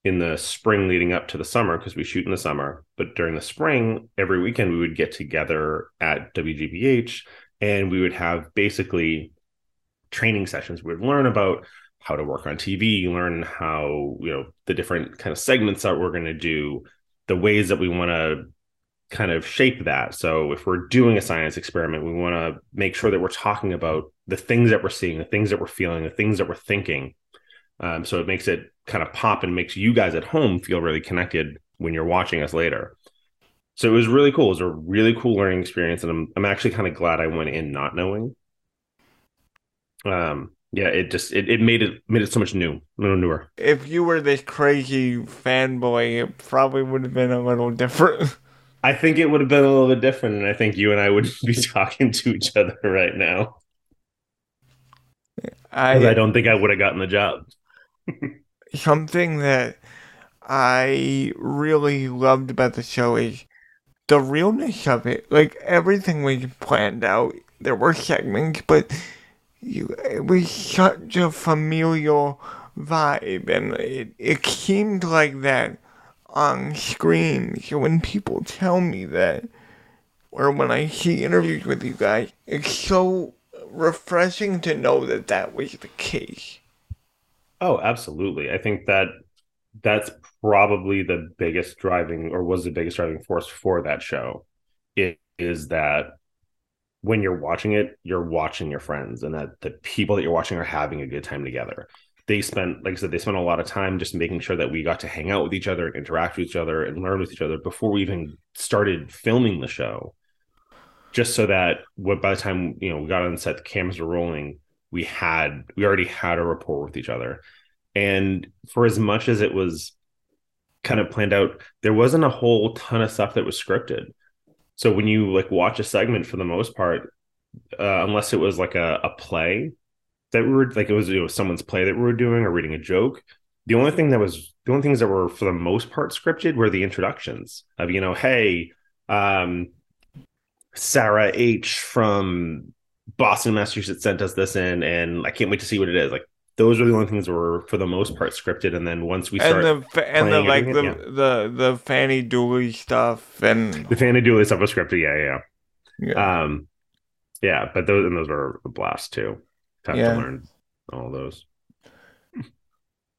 in 0.04 0.18
the 0.18 0.36
spring 0.36 0.86
leading 0.86 1.12
up 1.12 1.28
to 1.28 1.38
the 1.38 1.44
summer 1.44 1.78
because 1.78 1.96
we 1.96 2.04
shoot 2.04 2.26
in 2.26 2.30
the 2.30 2.36
summer. 2.36 2.84
But 2.96 3.16
during 3.16 3.34
the 3.34 3.40
spring 3.40 4.10
every 4.18 4.40
weekend 4.40 4.70
we 4.70 4.78
would 4.78 4.96
get 4.96 5.12
together 5.12 5.88
at 6.00 6.34
wgbh 6.34 7.22
and 7.60 7.90
we 7.90 8.00
would 8.00 8.12
have 8.12 8.54
basically 8.54 9.32
training 10.10 10.46
sessions. 10.46 10.84
We 10.84 10.94
would 10.94 11.04
learn 11.04 11.26
about 11.26 11.66
how 11.98 12.16
to 12.16 12.24
work 12.24 12.46
on 12.46 12.56
tv 12.56 13.10
learn 13.10 13.42
how 13.42 14.18
you 14.20 14.30
know 14.30 14.44
the 14.66 14.74
different 14.74 15.18
kind 15.18 15.32
of 15.32 15.38
segments 15.38 15.82
that 15.82 15.98
we're 15.98 16.12
going 16.12 16.26
to 16.26 16.34
do 16.34 16.82
the 17.28 17.36
ways 17.36 17.70
that 17.70 17.78
we 17.78 17.88
want 17.88 18.10
to 18.10 18.44
kind 19.10 19.30
of 19.30 19.46
shape 19.46 19.84
that. 19.84 20.14
So 20.14 20.52
if 20.52 20.66
we're 20.66 20.88
doing 20.88 21.16
a 21.16 21.22
science 21.22 21.56
experiment 21.56 22.04
we 22.04 22.12
want 22.12 22.34
to 22.34 22.60
make 22.74 22.94
sure 22.94 23.10
that 23.10 23.20
we're 23.20 23.28
talking 23.28 23.72
about 23.72 24.12
the 24.26 24.36
things 24.36 24.68
that 24.68 24.82
we're 24.82 24.90
seeing 24.90 25.18
the 25.18 25.24
things 25.24 25.48
that 25.48 25.60
we're 25.60 25.66
feeling 25.66 26.04
the 26.04 26.10
things 26.10 26.38
that 26.38 26.48
we're 26.48 26.54
thinking. 26.54 27.14
Um, 27.80 28.04
so 28.04 28.20
it 28.20 28.26
makes 28.26 28.48
it 28.48 28.70
kind 28.86 29.02
of 29.02 29.12
pop 29.12 29.42
and 29.42 29.54
makes 29.54 29.76
you 29.76 29.92
guys 29.94 30.14
at 30.14 30.24
home 30.24 30.60
feel 30.60 30.80
really 30.80 31.00
connected 31.00 31.58
when 31.78 31.94
you're 31.94 32.04
watching 32.04 32.42
us 32.42 32.52
later 32.52 32.96
so 33.76 33.88
it 33.88 33.92
was 33.92 34.06
really 34.06 34.30
cool. 34.30 34.46
It 34.46 34.50
was 34.50 34.60
a 34.60 34.68
really 34.68 35.14
cool 35.14 35.34
learning 35.34 35.60
experience, 35.60 36.02
and 36.02 36.10
I'm 36.10 36.32
I'm 36.36 36.44
actually 36.44 36.70
kind 36.70 36.86
of 36.86 36.94
glad 36.94 37.20
I 37.20 37.26
went 37.26 37.50
in 37.50 37.72
not 37.72 37.96
knowing. 37.96 38.36
Um, 40.04 40.52
yeah, 40.72 40.88
it 40.88 41.10
just 41.10 41.32
it, 41.32 41.48
it 41.48 41.60
made 41.60 41.82
it 41.82 42.02
made 42.08 42.22
it 42.22 42.32
so 42.32 42.38
much 42.38 42.54
new, 42.54 42.74
a 42.74 42.80
little 42.98 43.16
newer. 43.16 43.48
If 43.56 43.88
you 43.88 44.04
were 44.04 44.20
this 44.20 44.42
crazy 44.42 45.16
fanboy, 45.16 46.22
it 46.22 46.38
probably 46.38 46.82
would 46.82 47.02
have 47.02 47.14
been 47.14 47.32
a 47.32 47.40
little 47.40 47.70
different. 47.70 48.36
I 48.84 48.92
think 48.92 49.18
it 49.18 49.26
would 49.26 49.40
have 49.40 49.48
been 49.48 49.64
a 49.64 49.68
little 49.68 49.88
bit 49.88 50.00
different, 50.00 50.36
and 50.36 50.46
I 50.46 50.52
think 50.52 50.76
you 50.76 50.92
and 50.92 51.00
I 51.00 51.10
would 51.10 51.28
be 51.44 51.54
talking 51.54 52.12
to 52.12 52.34
each 52.34 52.56
other 52.56 52.76
right 52.84 53.14
now. 53.16 53.56
I 55.72 55.94
I 55.96 56.14
don't 56.14 56.32
think 56.32 56.46
I 56.46 56.54
would 56.54 56.70
have 56.70 56.78
gotten 56.78 57.00
the 57.00 57.06
job. 57.08 57.46
something 58.74 59.38
that 59.38 59.78
I 60.42 61.32
really 61.36 62.08
loved 62.08 62.50
about 62.50 62.74
the 62.74 62.82
show 62.82 63.16
is 63.16 63.44
the 64.08 64.20
realness 64.20 64.86
of 64.86 65.06
it. 65.06 65.30
Like 65.30 65.56
everything 65.62 66.22
was 66.22 66.46
planned 66.60 67.04
out. 67.04 67.34
There 67.60 67.74
were 67.74 67.94
segments, 67.94 68.62
but 68.66 68.92
you, 69.60 69.94
it 70.04 70.26
was 70.26 70.50
such 70.50 71.16
a 71.16 71.30
familial 71.30 72.40
vibe, 72.78 73.48
and 73.48 73.72
it, 73.74 74.14
it 74.18 74.46
seemed 74.46 75.04
like 75.04 75.40
that 75.40 75.78
on 76.28 76.74
screen. 76.74 77.60
So 77.62 77.78
when 77.78 78.00
people 78.00 78.42
tell 78.44 78.80
me 78.80 79.04
that, 79.06 79.44
or 80.30 80.50
when 80.50 80.70
I 80.70 80.88
see 80.88 81.24
interviews 81.24 81.64
with 81.64 81.82
you 81.82 81.94
guys, 81.94 82.32
it's 82.46 82.72
so 82.72 83.34
refreshing 83.70 84.60
to 84.60 84.76
know 84.76 85.06
that 85.06 85.28
that 85.28 85.54
was 85.54 85.72
the 85.72 85.88
case. 85.96 86.58
Oh, 87.64 87.80
absolutely. 87.80 88.50
I 88.50 88.58
think 88.58 88.86
that 88.88 89.08
that's 89.82 90.10
probably 90.42 91.02
the 91.02 91.30
biggest 91.38 91.78
driving 91.78 92.30
or 92.32 92.44
was 92.44 92.64
the 92.64 92.70
biggest 92.70 92.96
driving 92.96 93.22
force 93.22 93.46
for 93.46 93.82
that 93.82 94.02
show 94.02 94.44
it 94.96 95.18
is 95.38 95.68
that 95.68 96.08
when 97.02 97.22
you're 97.22 97.40
watching 97.40 97.72
it 97.72 97.98
you're 98.04 98.24
watching 98.24 98.70
your 98.70 98.80
friends 98.80 99.22
and 99.22 99.34
that 99.34 99.60
the 99.62 99.70
people 99.70 100.16
that 100.16 100.22
you're 100.22 100.32
watching 100.32 100.58
are 100.58 100.64
having 100.64 101.02
a 101.02 101.06
good 101.06 101.24
time 101.24 101.44
together 101.44 101.88
they 102.26 102.42
spent 102.42 102.84
like 102.84 102.92
i 102.92 102.96
said 102.96 103.10
they 103.10 103.18
spent 103.18 103.36
a 103.36 103.40
lot 103.40 103.60
of 103.60 103.66
time 103.66 103.98
just 103.98 104.14
making 104.14 104.40
sure 104.40 104.56
that 104.56 104.70
we 104.70 104.82
got 104.82 105.00
to 105.00 105.08
hang 105.08 105.30
out 105.30 105.44
with 105.44 105.54
each 105.54 105.68
other 105.68 105.86
and 105.88 105.96
interact 105.96 106.36
with 106.36 106.46
each 106.46 106.56
other 106.56 106.84
and 106.84 107.02
learn 107.02 107.20
with 107.20 107.32
each 107.32 107.42
other 107.42 107.58
before 107.58 107.92
we 107.92 108.02
even 108.02 108.36
started 108.54 109.12
filming 109.12 109.60
the 109.60 109.68
show 109.68 110.14
just 111.12 111.34
so 111.34 111.46
that 111.46 111.78
what 111.96 112.20
by 112.22 112.34
the 112.34 112.40
time 112.40 112.76
you 112.80 112.90
know 112.90 112.98
we 113.02 113.08
got 113.08 113.22
on 113.22 113.36
set 113.36 113.56
the 113.56 113.62
cameras 113.62 114.00
were 114.00 114.06
rolling 114.06 114.58
we 114.94 115.04
had 115.04 115.64
we 115.76 115.84
already 115.84 116.06
had 116.06 116.38
a 116.38 116.42
rapport 116.42 116.84
with 116.84 116.96
each 116.96 117.10
other 117.10 117.42
and 117.94 118.46
for 118.68 118.86
as 118.86 118.98
much 118.98 119.28
as 119.28 119.40
it 119.40 119.54
was 119.54 119.92
kind 120.82 121.00
of 121.00 121.10
planned 121.10 121.32
out, 121.32 121.60
there 121.82 121.92
wasn't 121.92 122.24
a 122.24 122.28
whole 122.28 122.74
ton 122.74 123.02
of 123.02 123.10
stuff 123.10 123.34
that 123.34 123.44
was 123.44 123.60
scripted. 123.60 124.12
So 124.76 124.92
when 124.92 125.06
you 125.06 125.32
like 125.32 125.50
watch 125.50 125.78
a 125.80 125.84
segment 125.84 126.26
for 126.26 126.36
the 126.36 126.44
most 126.44 126.74
part, 126.74 127.12
uh, 127.78 128.04
unless 128.04 128.32
it 128.32 128.40
was 128.40 128.58
like 128.58 128.74
a, 128.74 129.00
a 129.02 129.10
play 129.10 129.72
that 130.32 130.42
we 130.42 130.48
were 130.48 130.70
like 130.72 130.90
it 130.90 130.94
was, 130.94 131.08
it 131.08 131.20
was 131.20 131.34
someone's 131.34 131.62
play 131.62 131.84
that 131.84 131.94
we 131.94 132.02
were 132.02 132.12
doing 132.12 132.42
or 132.42 132.50
reading 132.50 132.74
a 132.74 132.78
joke, 132.78 133.22
the 133.66 133.76
only 133.76 133.92
thing 133.92 134.10
that 134.10 134.18
was 134.18 134.52
the 134.66 134.72
only 134.72 134.82
things 134.82 135.00
that 135.00 135.06
were 135.06 135.28
for 135.28 135.44
the 135.44 135.52
most 135.52 135.90
part 135.90 136.12
scripted 136.12 136.56
were 136.56 136.70
the 136.70 136.82
introductions 136.82 137.64
of 137.78 137.90
you 137.90 138.00
know, 138.00 138.14
hey, 138.14 138.72
um, 139.08 139.68
Sarah 140.74 141.30
H 141.32 141.78
from 141.78 142.74
Boston, 143.16 143.54
Massachusetts 143.54 144.02
sent 144.02 144.22
us 144.22 144.34
this 144.34 144.56
in, 144.56 144.82
and 144.82 145.26
I 145.26 145.30
can't 145.30 145.50
wait 145.50 145.60
to 145.60 145.66
see 145.66 145.78
what 145.78 145.88
it 145.88 145.96
is. 145.96 146.10
Like 146.10 146.26
those 146.56 146.80
are 146.80 146.84
the 146.84 146.94
only 146.94 147.06
things 147.06 147.26
that 147.26 147.32
were 147.32 147.62
for 147.68 147.76
the 147.76 147.86
most 147.86 148.16
part 148.16 148.32
scripted 148.32 148.76
and 148.76 148.86
then 148.86 149.06
once 149.06 149.32
we 149.32 149.38
start 149.38 149.64
and 149.64 149.84
the 149.92 150.16
and 150.16 150.32
the 150.32 150.40
like 150.40 150.64
the, 150.66 150.82
yeah. 150.82 150.94
the 150.94 151.52
the 151.52 151.80
Fannee 151.84 152.26
Doolee 152.26 152.74
stuff 152.74 153.42
and 153.42 153.74
the 153.88 153.96
Fannee 153.96 154.20
Doolee 154.20 154.46
stuff 154.46 154.60
was 154.60 154.72
scripted 154.72 155.00
yeah 155.00 155.16
yeah 155.16 156.14
yeah. 156.14 156.42
Um 156.42 156.68
yeah 157.42 157.70
but 157.74 157.86
those 157.86 158.06
and 158.06 158.16
those 158.16 158.28
were 158.28 158.60
a 158.64 158.68
blast 158.68 159.12
too. 159.12 159.38
Have 159.86 159.96
yeah. 159.96 160.12
to 160.12 160.18
learn 160.18 160.48
all 160.92 161.10
those. 161.10 161.44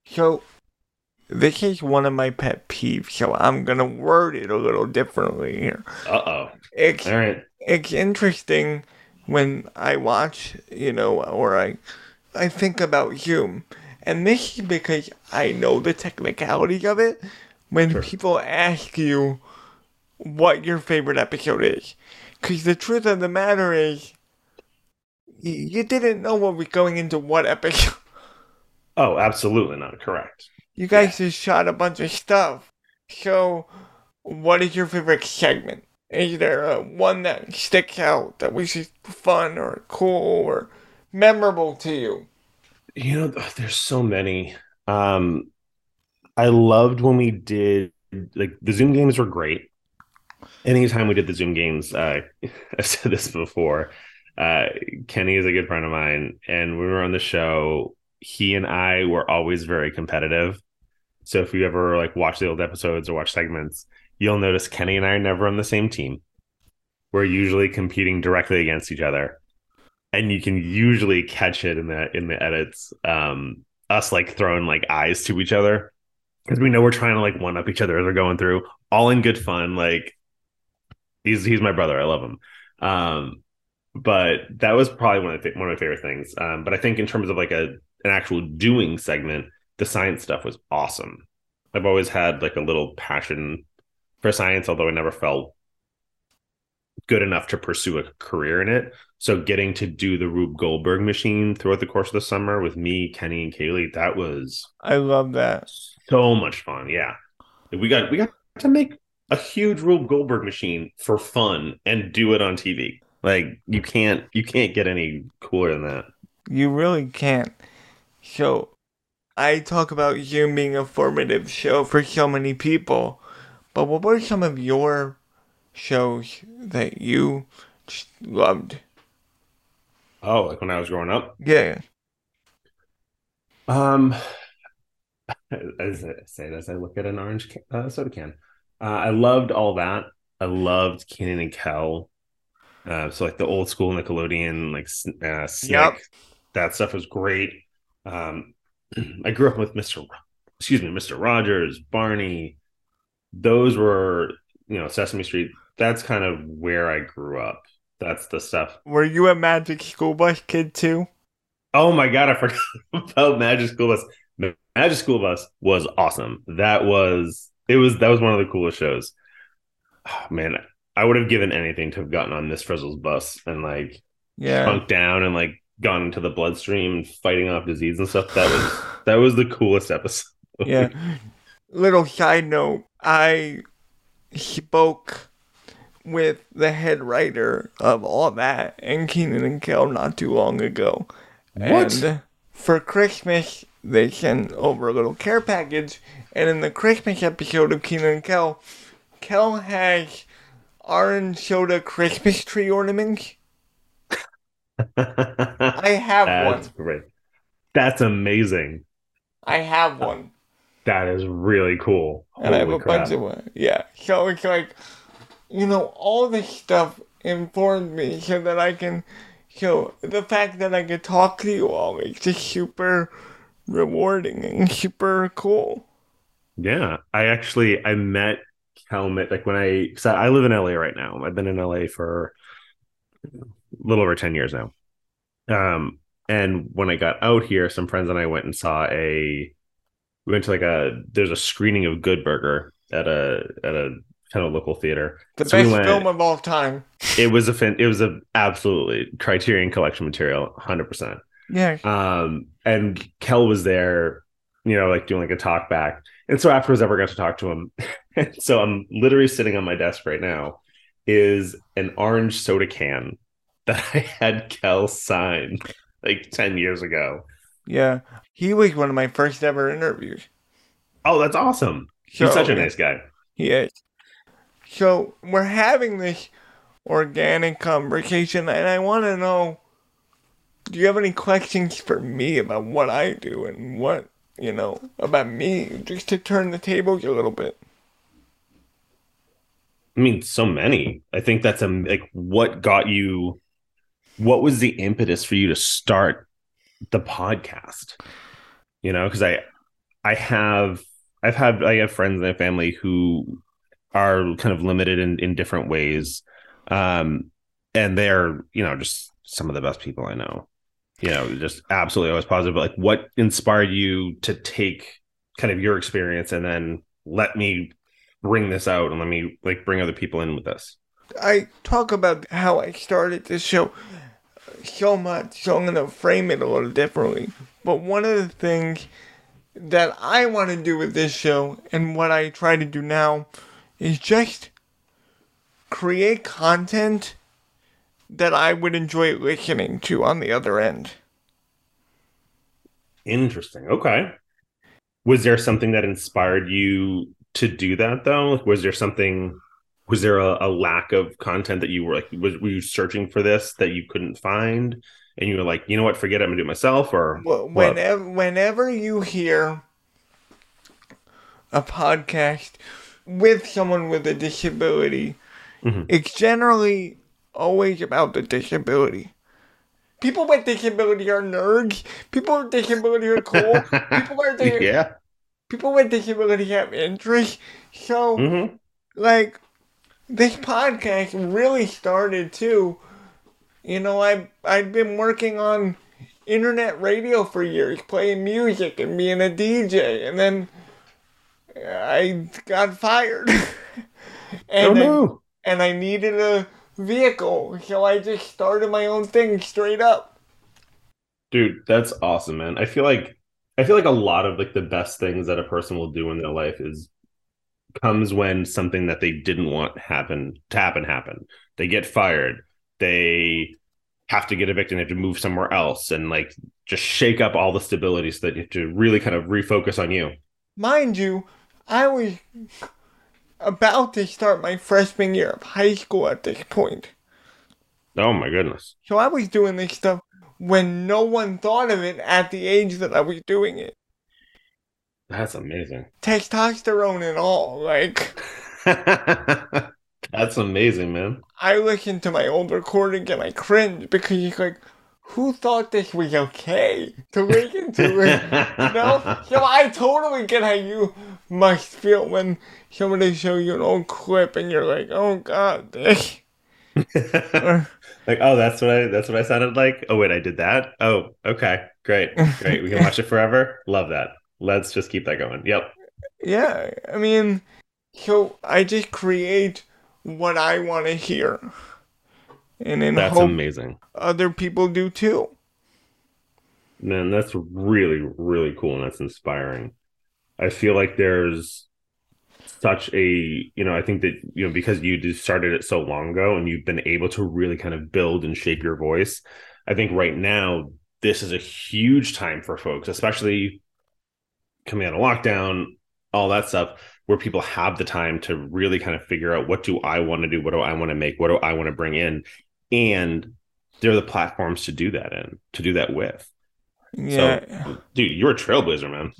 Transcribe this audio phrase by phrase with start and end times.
[0.06, 0.42] So
[1.27, 5.60] this is one of my pet peeves so i'm gonna word it a little differently
[5.60, 5.84] here.
[6.08, 6.51] Uh-oh.
[6.72, 7.44] It's all right.
[7.60, 8.84] it's interesting
[9.25, 11.77] when i watch you know or i
[12.36, 13.63] I think about Hume.
[14.03, 17.22] And this is because I know the technicality of it.
[17.70, 18.03] When sure.
[18.03, 19.39] people ask you
[20.17, 21.96] what your favorite episode is.
[22.39, 24.13] Because the truth of the matter is,
[25.39, 27.96] you didn't know what was going into what episode.
[28.98, 30.00] Oh, absolutely not.
[30.00, 30.50] Correct.
[30.74, 31.25] You guys yeah.
[31.25, 32.72] just shot a bunch of stuff.
[33.10, 33.65] So,
[34.24, 35.84] what is your favorite segment?
[36.10, 40.70] Is there a one that sticks out that was just fun or cool or
[41.12, 42.28] memorable to you?
[42.96, 44.56] You know, there's so many.
[44.88, 45.52] Um,
[46.38, 47.92] I loved when we did
[48.36, 49.70] like the Zoom games were great.
[50.64, 52.22] Anytime we did the Zoom games, uh,
[52.78, 53.92] I've said this before.
[54.38, 54.66] Uh,
[55.08, 58.68] Kenny is a good friend of mine, and we were on the show, he and
[58.68, 60.62] I were always very competitive.
[61.24, 63.88] So if you ever like watch the old episodes or watch segments,
[64.20, 66.22] you'll notice Kenny and I are never on the same team.
[67.12, 69.40] We're usually competing directly against each other
[70.16, 72.94] and you can usually catch it in the in the edits.
[73.04, 75.92] Um, us like throwing like eyes to each other
[76.44, 78.64] because we know we're trying to like one up each other as we're going through,
[78.92, 79.76] all in good fun.
[79.76, 80.14] Like
[81.24, 82.00] he's he's my brother.
[82.00, 82.40] I love him.
[82.80, 83.44] Um,
[83.94, 86.34] but that was probably one of the, one of my favorite things.
[86.38, 90.24] Um, but I think in terms of like a an actual doing segment, the science
[90.24, 91.28] stuff was awesome.
[91.74, 93.66] I've always had like a little passion
[94.25, 95.53] for science, although I never felt
[97.05, 98.91] good enough to pursue a career in it.
[99.20, 102.75] So getting to do the Rube Goldberg machine throughout the course of the summer with
[102.75, 105.70] me, Kenny, and Kaylee, that was I love that.
[106.10, 106.89] so much fun.
[106.89, 107.13] Yeah.
[107.72, 108.98] We got we got to make
[109.29, 113.01] a huge Rube Goldberg machine for fun and do it on TV.
[113.22, 116.05] Like you can't you can't get any cooler than that.
[116.50, 117.53] You really can't.
[118.24, 118.70] So,
[119.38, 123.22] I talk about you being a formative show for so many people,
[123.75, 125.20] but what were some of your
[125.74, 127.48] shows that you
[127.88, 128.79] just loved?
[130.22, 131.39] Oh, like when I was growing up.
[131.39, 131.82] Yeah.
[133.67, 134.13] Um,
[135.79, 138.34] as I say as I look at an orange can, uh, soda can.
[138.82, 140.05] Uh, I loved all that.
[140.39, 142.10] I loved Kenan and Kel.
[142.86, 144.88] Uh, so like the old school Nickelodeon, like
[145.24, 146.01] uh, Snick, Yep.
[146.53, 147.51] that stuff was great.
[148.05, 148.55] Um,
[149.25, 150.01] I grew up with Mister,
[150.60, 152.58] excuse me, Mister Rogers, Barney.
[153.36, 154.32] Those were,
[154.68, 155.51] you know, Sesame Street.
[155.77, 157.63] That's kind of where I grew up.
[158.00, 158.80] That's the stuff.
[158.86, 161.08] Were you a Magic School Bus kid too?
[161.74, 162.60] Oh my god, I forgot
[162.94, 164.54] about Magic School Bus.
[164.75, 166.44] Magic School Bus was awesome.
[166.48, 169.13] That was it was that was one of the coolest shows.
[170.08, 170.56] Oh, man,
[170.96, 174.01] I would have given anything to have gotten on Miss Frizzle's bus and like
[174.38, 174.63] Yeah.
[174.65, 178.34] shrunk down and like gone into the bloodstream and fighting off disease and stuff.
[178.36, 180.30] That was that was the coolest episode.
[180.65, 180.89] Yeah.
[181.70, 183.62] Little side note, I
[184.34, 185.30] spoke
[186.04, 191.08] with the head writer of all that and Kenan and Kel not too long ago.
[191.54, 192.04] What?
[192.04, 192.22] And
[192.52, 196.01] for Christmas, they sent over a little care package,
[196.34, 198.62] and in the Christmas episode of Kenan and Kel,
[199.22, 200.25] Kel has
[200.82, 203.36] orange soda Christmas tree ornaments.
[204.98, 206.74] I have That's one.
[206.75, 207.03] great.
[207.74, 208.86] That's amazing.
[209.44, 210.32] I have one.
[210.86, 212.28] That is really cool.
[212.42, 213.50] and I have Holy a bunch of one.
[213.54, 213.84] Yeah.
[213.96, 214.76] So it's like,
[215.50, 219.04] you know, all this stuff informed me so that I can,
[219.56, 223.12] so the fact that I could talk to you all is just super
[223.68, 225.86] rewarding and super cool.
[226.58, 228.40] Yeah, I actually I met
[228.90, 231.24] Helmet like when I cause I I live in LA right now.
[231.26, 232.34] I've been in LA for
[233.26, 233.30] a
[233.80, 234.74] little over 10 years now.
[235.50, 239.54] Um and when I got out here, some friends and I went and saw a
[240.25, 243.98] we went to like a there's a screening of Good Burger at a at a
[244.33, 245.20] kind of local theater.
[245.38, 246.83] The So we best went- film of all time.
[247.18, 251.20] It was a fin- it was a absolutely Criterion collection material, 100%.
[251.50, 251.77] Yeah.
[251.83, 254.24] Um, and Kel was there,
[254.64, 256.01] you know, like doing like a talk back.
[256.27, 257.72] And so afterwards, I ever got to talk to him.
[258.40, 260.61] So I'm literally sitting on my desk right now
[261.05, 263.18] is an orange soda can
[263.66, 265.57] that I had Kel sign
[266.01, 267.25] like 10 years ago.
[267.66, 268.01] Yeah.
[268.34, 270.28] He was one of my first ever interviews.
[271.04, 271.90] Oh, that's awesome.
[272.06, 273.01] He's So- such a nice guy.
[273.34, 273.72] He is.
[274.68, 276.30] So we're having this
[276.88, 279.60] organic conversation, and I want to know:
[280.66, 284.80] Do you have any questions for me about what I do and what you know
[285.00, 287.58] about me, just to turn the tables a little bit?
[289.98, 291.01] I mean, so many.
[291.14, 293.40] I think that's a like what got you
[294.18, 296.28] what was the impetus for you to start
[296.92, 297.96] the podcast?
[298.81, 299.40] You know, because I
[300.03, 300.81] I have
[301.24, 303.42] I've had I have friends my family who
[303.94, 306.22] are kind of limited in, in different ways.
[306.68, 307.31] Um
[307.74, 310.48] and they're, you know, just some of the best people I know.
[311.01, 312.55] You know, just absolutely always positive.
[312.55, 315.00] But like what inspired you to take
[315.38, 317.72] kind of your experience and then let me
[318.24, 320.77] bring this out and let me like bring other people in with this.
[321.22, 323.72] I talk about how I started this show
[324.66, 327.30] so much, so I'm gonna frame it a little differently.
[327.64, 328.88] But one of the things
[329.56, 333.28] that I want to do with this show and what I try to do now
[333.80, 334.50] is just
[335.70, 337.16] create content
[338.10, 340.92] that I would enjoy listening to on the other end.
[343.06, 343.68] Interesting.
[343.68, 344.12] Okay.
[345.06, 348.42] Was there something that inspired you to do that though?
[348.46, 349.40] Was there something
[349.88, 353.08] was there a, a lack of content that you were like was were you searching
[353.10, 354.84] for this that you couldn't find
[355.18, 357.26] and you were like, you know what, forget it, I'm gonna do it myself or
[357.26, 357.78] Well, what?
[357.78, 359.64] whenever whenever you hear
[361.52, 362.52] a podcast
[363.06, 365.16] with someone with a disability,
[365.64, 365.90] Mhm.
[365.90, 366.98] it's generally
[367.34, 369.14] always about the disability.
[370.02, 371.84] People with disability are nerds.
[372.12, 373.68] People with disability are cool.
[373.94, 374.96] people are dis- yeah.
[375.50, 377.40] people with disability have interests.
[377.74, 378.58] So hmm
[378.96, 379.40] like
[380.09, 382.77] this podcast really started too.
[383.63, 385.77] You know, I I've been working on
[386.25, 390.48] internet radio for years, playing music and being a DJ, and then
[391.55, 393.29] uh, I got fired.
[394.61, 395.22] Oh and I, no.
[395.46, 400.20] and I needed a vehicle, so I just started my own thing straight up.
[401.31, 402.57] Dude, that's awesome, man.
[402.57, 403.18] I feel like
[403.57, 406.11] I feel like a lot of like the best things that a person will do
[406.11, 406.89] in their life is
[407.81, 411.25] comes when something that they didn't want happen to happen happen.
[411.57, 412.42] They get fired.
[412.79, 413.55] They
[414.09, 416.33] have to get evicted They have to move somewhere else and like
[416.66, 419.81] just shake up all the stability so that you have to really kind of refocus
[419.81, 420.14] on you.
[420.57, 421.25] Mind you,
[421.68, 422.14] I was
[423.40, 426.90] about to start my freshman year of high school at this point.
[427.98, 428.75] Oh my goodness.
[428.85, 430.00] So I was doing this stuff
[430.38, 433.75] when no one thought of it at the age that I was doing it.
[435.09, 435.85] That's amazing.
[436.01, 437.59] Testosterone and all.
[437.59, 438.13] Like,
[440.11, 441.22] That's amazing, man.
[441.39, 444.59] I listened to my old recording and I cringe because it's like,
[445.01, 448.22] who thought this was okay to listen to it?
[448.57, 449.03] You know?
[449.27, 450.94] So I totally get how you
[451.29, 452.37] must feel when
[452.70, 456.22] somebody shows you an old clip and you're like, oh god, this.
[458.07, 459.85] Like, oh, that's what I that's what I sounded like.
[459.89, 460.75] Oh wait, I did that.
[460.79, 462.61] Oh, okay, great, great.
[462.61, 463.61] We can watch it forever.
[463.65, 464.09] Love that.
[464.40, 465.46] Let's just keep that going.
[465.46, 465.74] Yep.
[466.24, 467.42] Yeah, I mean,
[467.94, 469.64] so I just create
[470.04, 471.40] what I want to hear.
[472.60, 473.80] And then That's hope amazing.
[473.94, 475.30] other people do too.
[476.80, 479.74] Man, that's really, really cool and that's inspiring.
[480.38, 481.68] I feel like there's
[482.62, 485.82] such a, you know, I think that, you know, because you just started it so
[485.82, 489.22] long ago and you've been able to really kind of build and shape your voice.
[489.68, 490.72] I think right now,
[491.02, 493.62] this is a huge time for folks, especially
[494.66, 495.66] coming out of lockdown,
[496.14, 499.64] all that stuff, where people have the time to really kind of figure out what
[499.64, 500.42] do I want to do?
[500.42, 501.20] What do I want to make?
[501.20, 502.24] What do I want to bring in?
[502.72, 503.34] And
[503.82, 506.28] they're the platforms to do that in, to do that with.
[506.98, 509.12] Yeah, So, dude, you're a trailblazer, man.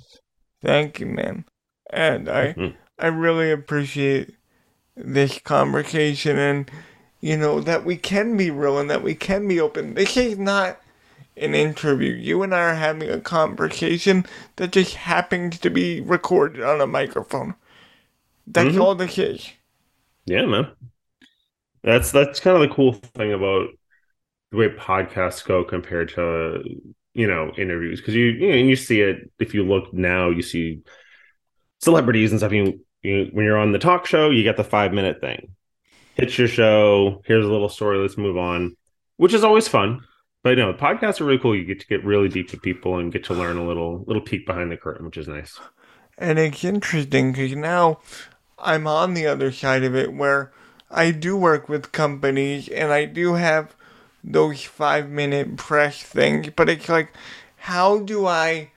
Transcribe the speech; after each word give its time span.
thank 0.62 1.00
you, 1.00 1.06
man. 1.06 1.46
And 1.90 2.30
I, 2.30 2.58
Mhm. 2.58 2.76
I 2.98 3.08
really 3.08 3.52
appreciate 3.52 4.32
this 4.96 5.40
conversation 5.40 6.38
and, 6.40 6.72
you 7.22 7.38
know, 7.38 7.62
that 7.62 7.86
we 7.86 7.98
can 7.98 8.38
be 8.38 8.52
real 8.52 8.80
and 8.80 8.90
that 8.90 9.04
we 9.04 9.16
can 9.16 9.48
be 9.48 9.60
open. 9.60 9.96
This 9.96 10.18
is 10.18 10.38
not 10.38 10.80
an 11.38 11.56
interview. 11.56 12.14
You 12.14 12.44
and 12.44 12.54
I 12.54 12.60
are 12.60 12.76
having 12.76 13.10
a 13.10 13.20
conversation 13.22 14.26
that 14.58 14.72
just 14.72 14.96
happens 14.96 15.60
to 15.60 15.70
be 15.70 16.02
recorded 16.02 16.64
on 16.64 16.82
a 16.82 16.88
microphone. 16.88 17.56
That's 18.48 18.76
Mhm. 18.76 18.82
all 18.82 18.96
this 18.96 19.18
is. 19.20 19.52
Yeah, 20.26 20.46
man. 20.46 20.76
That's 21.84 22.12
that's 22.12 22.40
kind 22.40 22.62
of 22.62 22.68
the 22.68 22.74
cool 22.76 22.94
thing 22.94 23.32
about 23.34 23.68
the 24.52 24.58
way 24.58 24.70
podcasts 24.70 25.46
go 25.46 25.64
compared 25.64 26.10
to 26.16 26.64
you 27.14 27.28
know 27.28 27.52
interviews 27.58 28.02
because 28.02 28.16
you 28.16 28.28
you 28.28 28.50
know 28.50 28.56
you 28.56 28.76
see 28.76 29.02
it 29.02 29.32
if 29.40 29.54
you 29.54 29.64
look 29.66 29.94
now 29.94 30.30
you 30.30 30.42
see 30.42 30.82
celebrities 31.82 32.32
and 32.32 32.40
stuff 32.40 32.52
you, 32.52 32.80
you 33.04 33.30
when 33.34 33.46
you're 33.46 33.58
on 33.58 33.72
the 33.72 33.80
talk 33.80 34.06
show 34.06 34.30
you 34.30 34.44
get 34.44 34.58
the 34.58 34.64
five 34.64 34.94
minute 34.94 35.22
thing 35.22 35.50
hits 36.16 36.38
your 36.38 36.48
show 36.48 37.22
here's 37.26 37.46
a 37.46 37.50
little 37.52 37.70
story 37.70 37.98
let's 38.00 38.18
move 38.18 38.38
on 38.38 38.76
which 39.18 39.34
is 39.34 39.44
always 39.44 39.68
fun 39.68 40.02
but 40.46 40.60
know 40.60 40.72
podcasts 40.74 41.20
are 41.20 41.26
really 41.26 41.40
cool. 41.40 41.56
You 41.56 41.66
get 41.66 41.80
to 41.80 41.88
get 41.88 42.06
really 42.06 42.30
deep 42.30 42.52
with 42.52 42.62
people 42.62 43.00
and 43.00 43.12
get 43.12 43.24
to 43.26 43.34
learn 43.34 43.58
a 43.58 43.66
little 43.66 44.04
little 44.06 44.22
peek 44.22 44.46
behind 44.46 44.72
the 44.72 44.78
curtain 44.78 45.08
which 45.08 45.18
is 45.18 45.28
nice. 45.28 45.60
And 46.20 46.38
it's 46.38 46.64
interesting 46.64 47.32
because 47.32 47.56
now 47.56 48.00
I'm 48.60 48.86
on 48.86 49.16
the 49.16 49.26
other 49.26 49.52
side 49.52 49.84
of 49.84 49.96
it 49.96 50.14
where 50.14 50.52
I 50.92 51.10
do 51.10 51.36
work 51.36 51.68
with 51.68 51.92
companies 51.92 52.70
and 52.70 52.94
I 52.94 53.06
do 53.06 53.34
have 53.34 53.76
those 54.24 54.64
five 54.64 55.10
minute 55.10 55.58
press 55.58 56.04
things, 56.04 56.50
but 56.56 56.70
it's 56.70 56.90
like, 56.90 57.12
how 57.58 58.00
do 58.00 58.28
I 58.28 58.72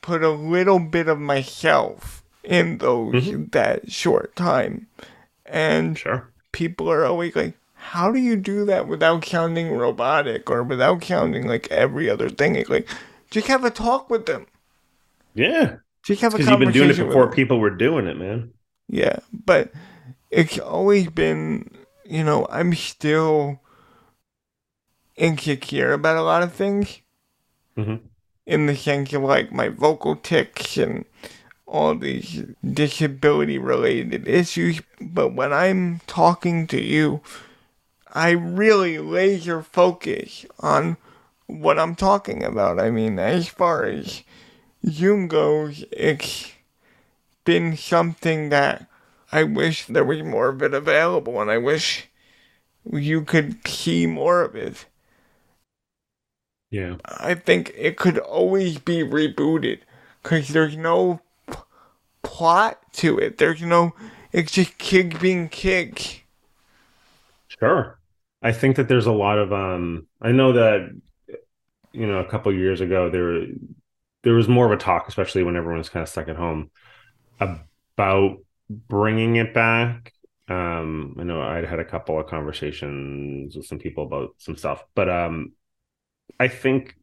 put 0.00 0.22
a 0.22 0.30
little 0.30 0.78
bit 0.78 1.08
of 1.08 1.18
myself 1.18 2.24
in 2.42 2.78
those 2.78 3.26
mm-hmm. 3.26 3.44
that 3.50 3.92
short 3.92 4.34
time? 4.34 4.86
And 5.44 5.98
sure. 5.98 6.30
people 6.52 6.90
are 6.90 7.04
always 7.04 7.36
like, 7.36 7.59
how 7.90 8.12
do 8.12 8.20
you 8.20 8.36
do 8.36 8.64
that 8.66 8.86
without 8.86 9.24
sounding 9.24 9.72
robotic 9.72 10.48
or 10.48 10.62
without 10.62 11.02
sounding 11.02 11.48
like 11.48 11.68
every 11.72 12.08
other 12.08 12.28
thing? 12.30 12.64
Like, 12.68 12.88
just 13.30 13.48
have 13.48 13.64
a 13.64 13.70
talk 13.70 14.08
with 14.08 14.26
them. 14.26 14.46
yeah 15.34 15.76
Just 16.04 16.22
have 16.22 16.34
a 16.34 16.38
because 16.38 16.50
you've 16.50 16.60
been 16.60 16.72
doing 16.72 16.90
it 16.90 16.96
before 16.96 17.30
people 17.32 17.58
were 17.58 17.70
doing 17.70 18.06
it 18.06 18.16
man 18.16 18.52
Yeah, 18.88 19.18
but 19.32 19.72
it's 20.30 20.58
always 20.58 21.08
been, 21.08 21.68
you 22.04 22.22
know, 22.22 22.46
I'm 22.50 22.74
still 22.74 23.60
insecure 25.16 25.92
about 25.92 26.16
a 26.16 26.22
lot 26.22 26.42
of 26.42 26.52
things. 26.52 27.00
Mhm. 27.76 28.00
In 28.46 28.66
the 28.66 28.76
sense 28.76 29.12
of 29.12 29.22
like 29.22 29.52
my 29.52 29.68
vocal 29.68 30.16
tics 30.16 30.76
and 30.76 31.04
all 31.66 31.94
these 31.94 32.44
disability 32.64 33.58
related 33.58 34.26
issues. 34.28 34.80
But 35.00 35.34
when 35.34 35.52
I'm 35.52 36.00
talking 36.06 36.66
to 36.68 36.80
you, 36.82 37.20
I 38.12 38.30
really 38.30 38.98
laser 38.98 39.62
focus 39.62 40.46
on 40.60 40.96
what 41.46 41.78
I'm 41.78 41.94
talking 41.94 42.42
about. 42.44 42.78
I 42.80 42.90
mean, 42.90 43.18
as 43.18 43.48
far 43.48 43.84
as 43.84 44.22
Zoom 44.88 45.28
goes, 45.28 45.84
it's 45.92 46.52
been 47.44 47.76
something 47.76 48.48
that 48.50 48.88
I 49.32 49.44
wish 49.44 49.86
there 49.86 50.04
was 50.04 50.22
more 50.22 50.48
of 50.48 50.62
it 50.62 50.74
available, 50.74 51.40
and 51.40 51.50
I 51.50 51.58
wish 51.58 52.08
you 52.90 53.22
could 53.22 53.66
see 53.66 54.06
more 54.06 54.42
of 54.42 54.54
it. 54.56 54.86
yeah 56.70 56.96
I 57.04 57.34
think 57.34 57.72
it 57.76 57.96
could 57.96 58.18
always 58.18 58.78
be 58.78 59.02
rebooted 59.02 59.80
because 60.22 60.48
there's 60.48 60.76
no 60.76 61.20
p- 61.48 61.54
plot 62.22 62.80
to 62.94 63.18
it. 63.18 63.38
There's 63.38 63.62
no, 63.62 63.94
it's 64.32 64.52
just 64.52 64.78
kids 64.78 65.18
being 65.18 65.48
kids. 65.48 66.20
Sure. 67.48 67.99
I 68.42 68.52
think 68.52 68.76
that 68.76 68.88
there's 68.88 69.06
a 69.06 69.12
lot 69.12 69.38
of 69.38 69.52
um 69.52 70.06
I 70.20 70.32
know 70.32 70.52
that 70.54 70.90
you 71.92 72.06
know 72.06 72.18
a 72.18 72.28
couple 72.28 72.52
years 72.54 72.80
ago 72.80 73.10
there 73.10 73.46
there 74.22 74.34
was 74.34 74.48
more 74.48 74.66
of 74.66 74.72
a 74.72 74.76
talk 74.76 75.08
especially 75.08 75.42
when 75.42 75.56
everyone 75.56 75.78
was 75.78 75.88
kind 75.88 76.02
of 76.02 76.08
stuck 76.08 76.28
at 76.28 76.36
home 76.36 76.70
about 77.40 78.38
bringing 78.70 79.36
it 79.36 79.54
back. 79.54 80.12
Um 80.48 81.16
I 81.18 81.24
know 81.24 81.42
I'd 81.42 81.64
had 81.66 81.80
a 81.80 81.84
couple 81.84 82.18
of 82.18 82.26
conversations 82.26 83.56
with 83.56 83.66
some 83.66 83.78
people 83.78 84.04
about 84.04 84.30
some 84.38 84.56
stuff, 84.56 84.84
but 84.94 85.08
um 85.08 85.52
I 86.38 86.48
think 86.48 86.96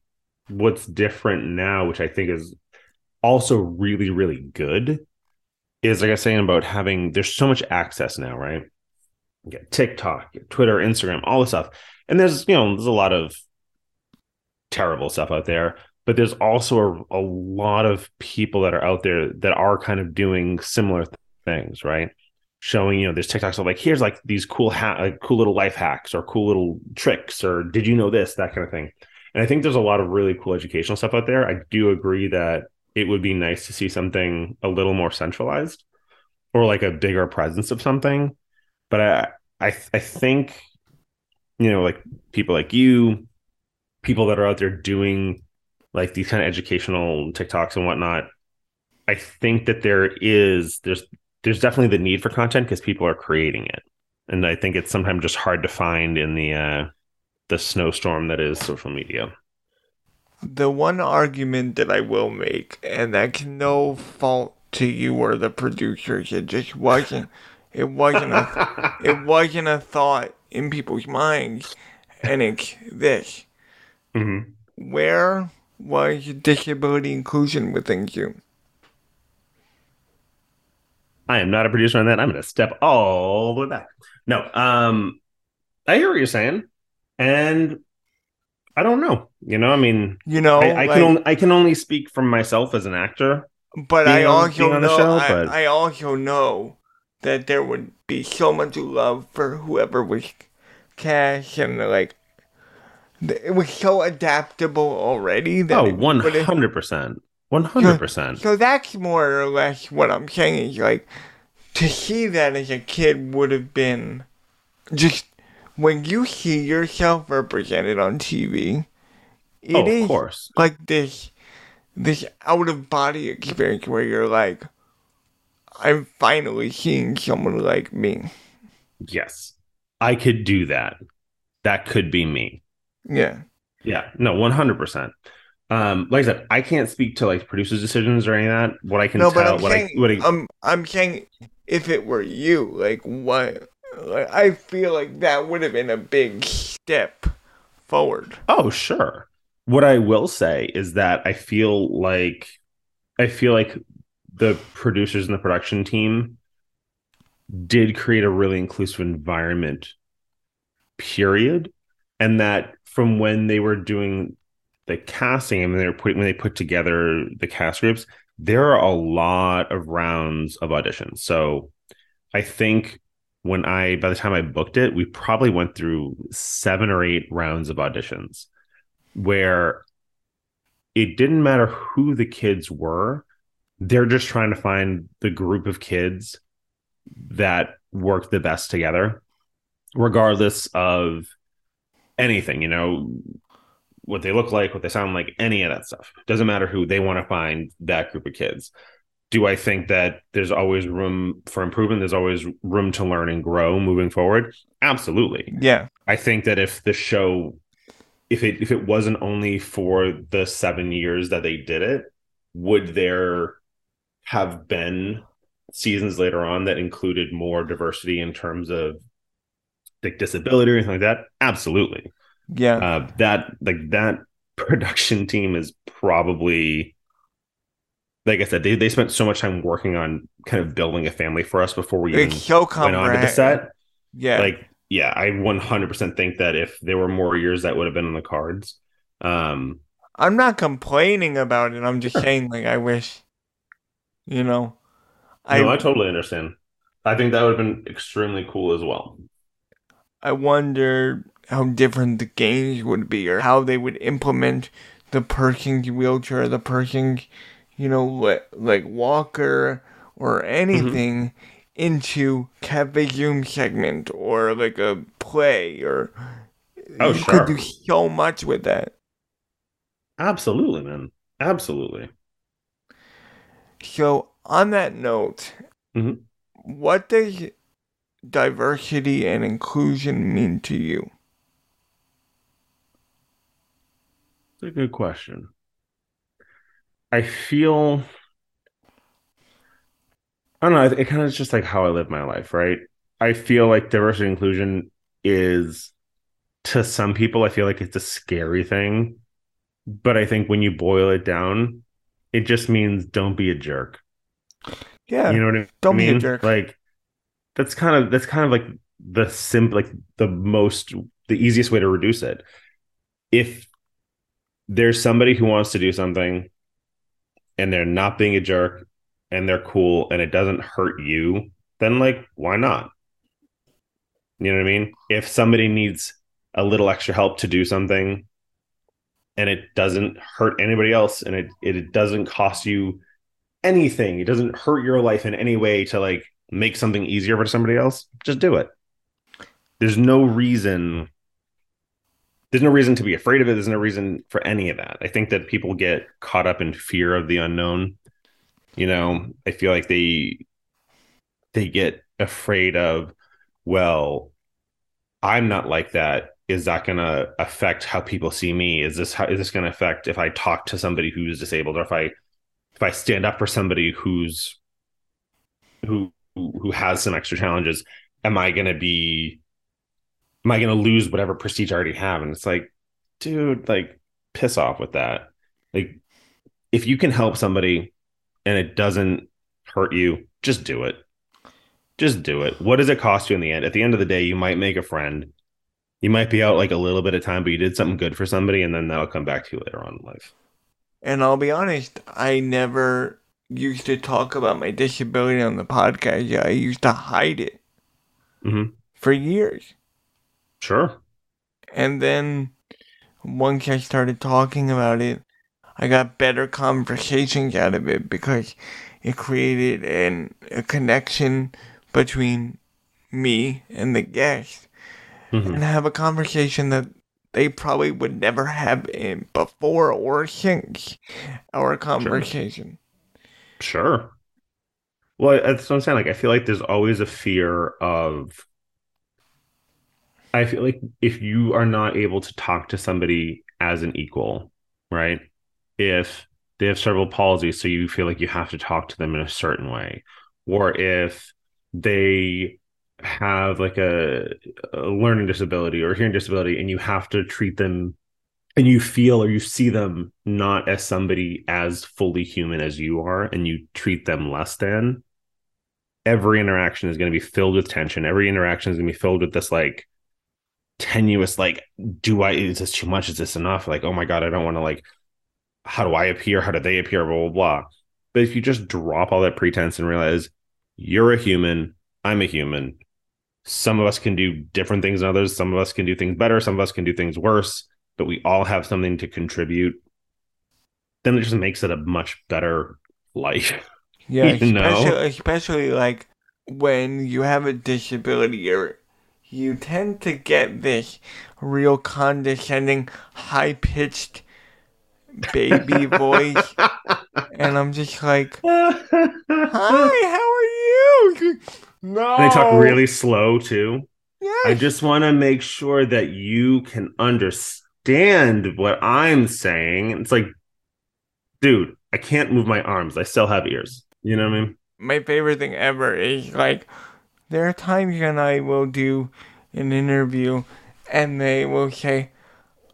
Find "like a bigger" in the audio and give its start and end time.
36.66-37.28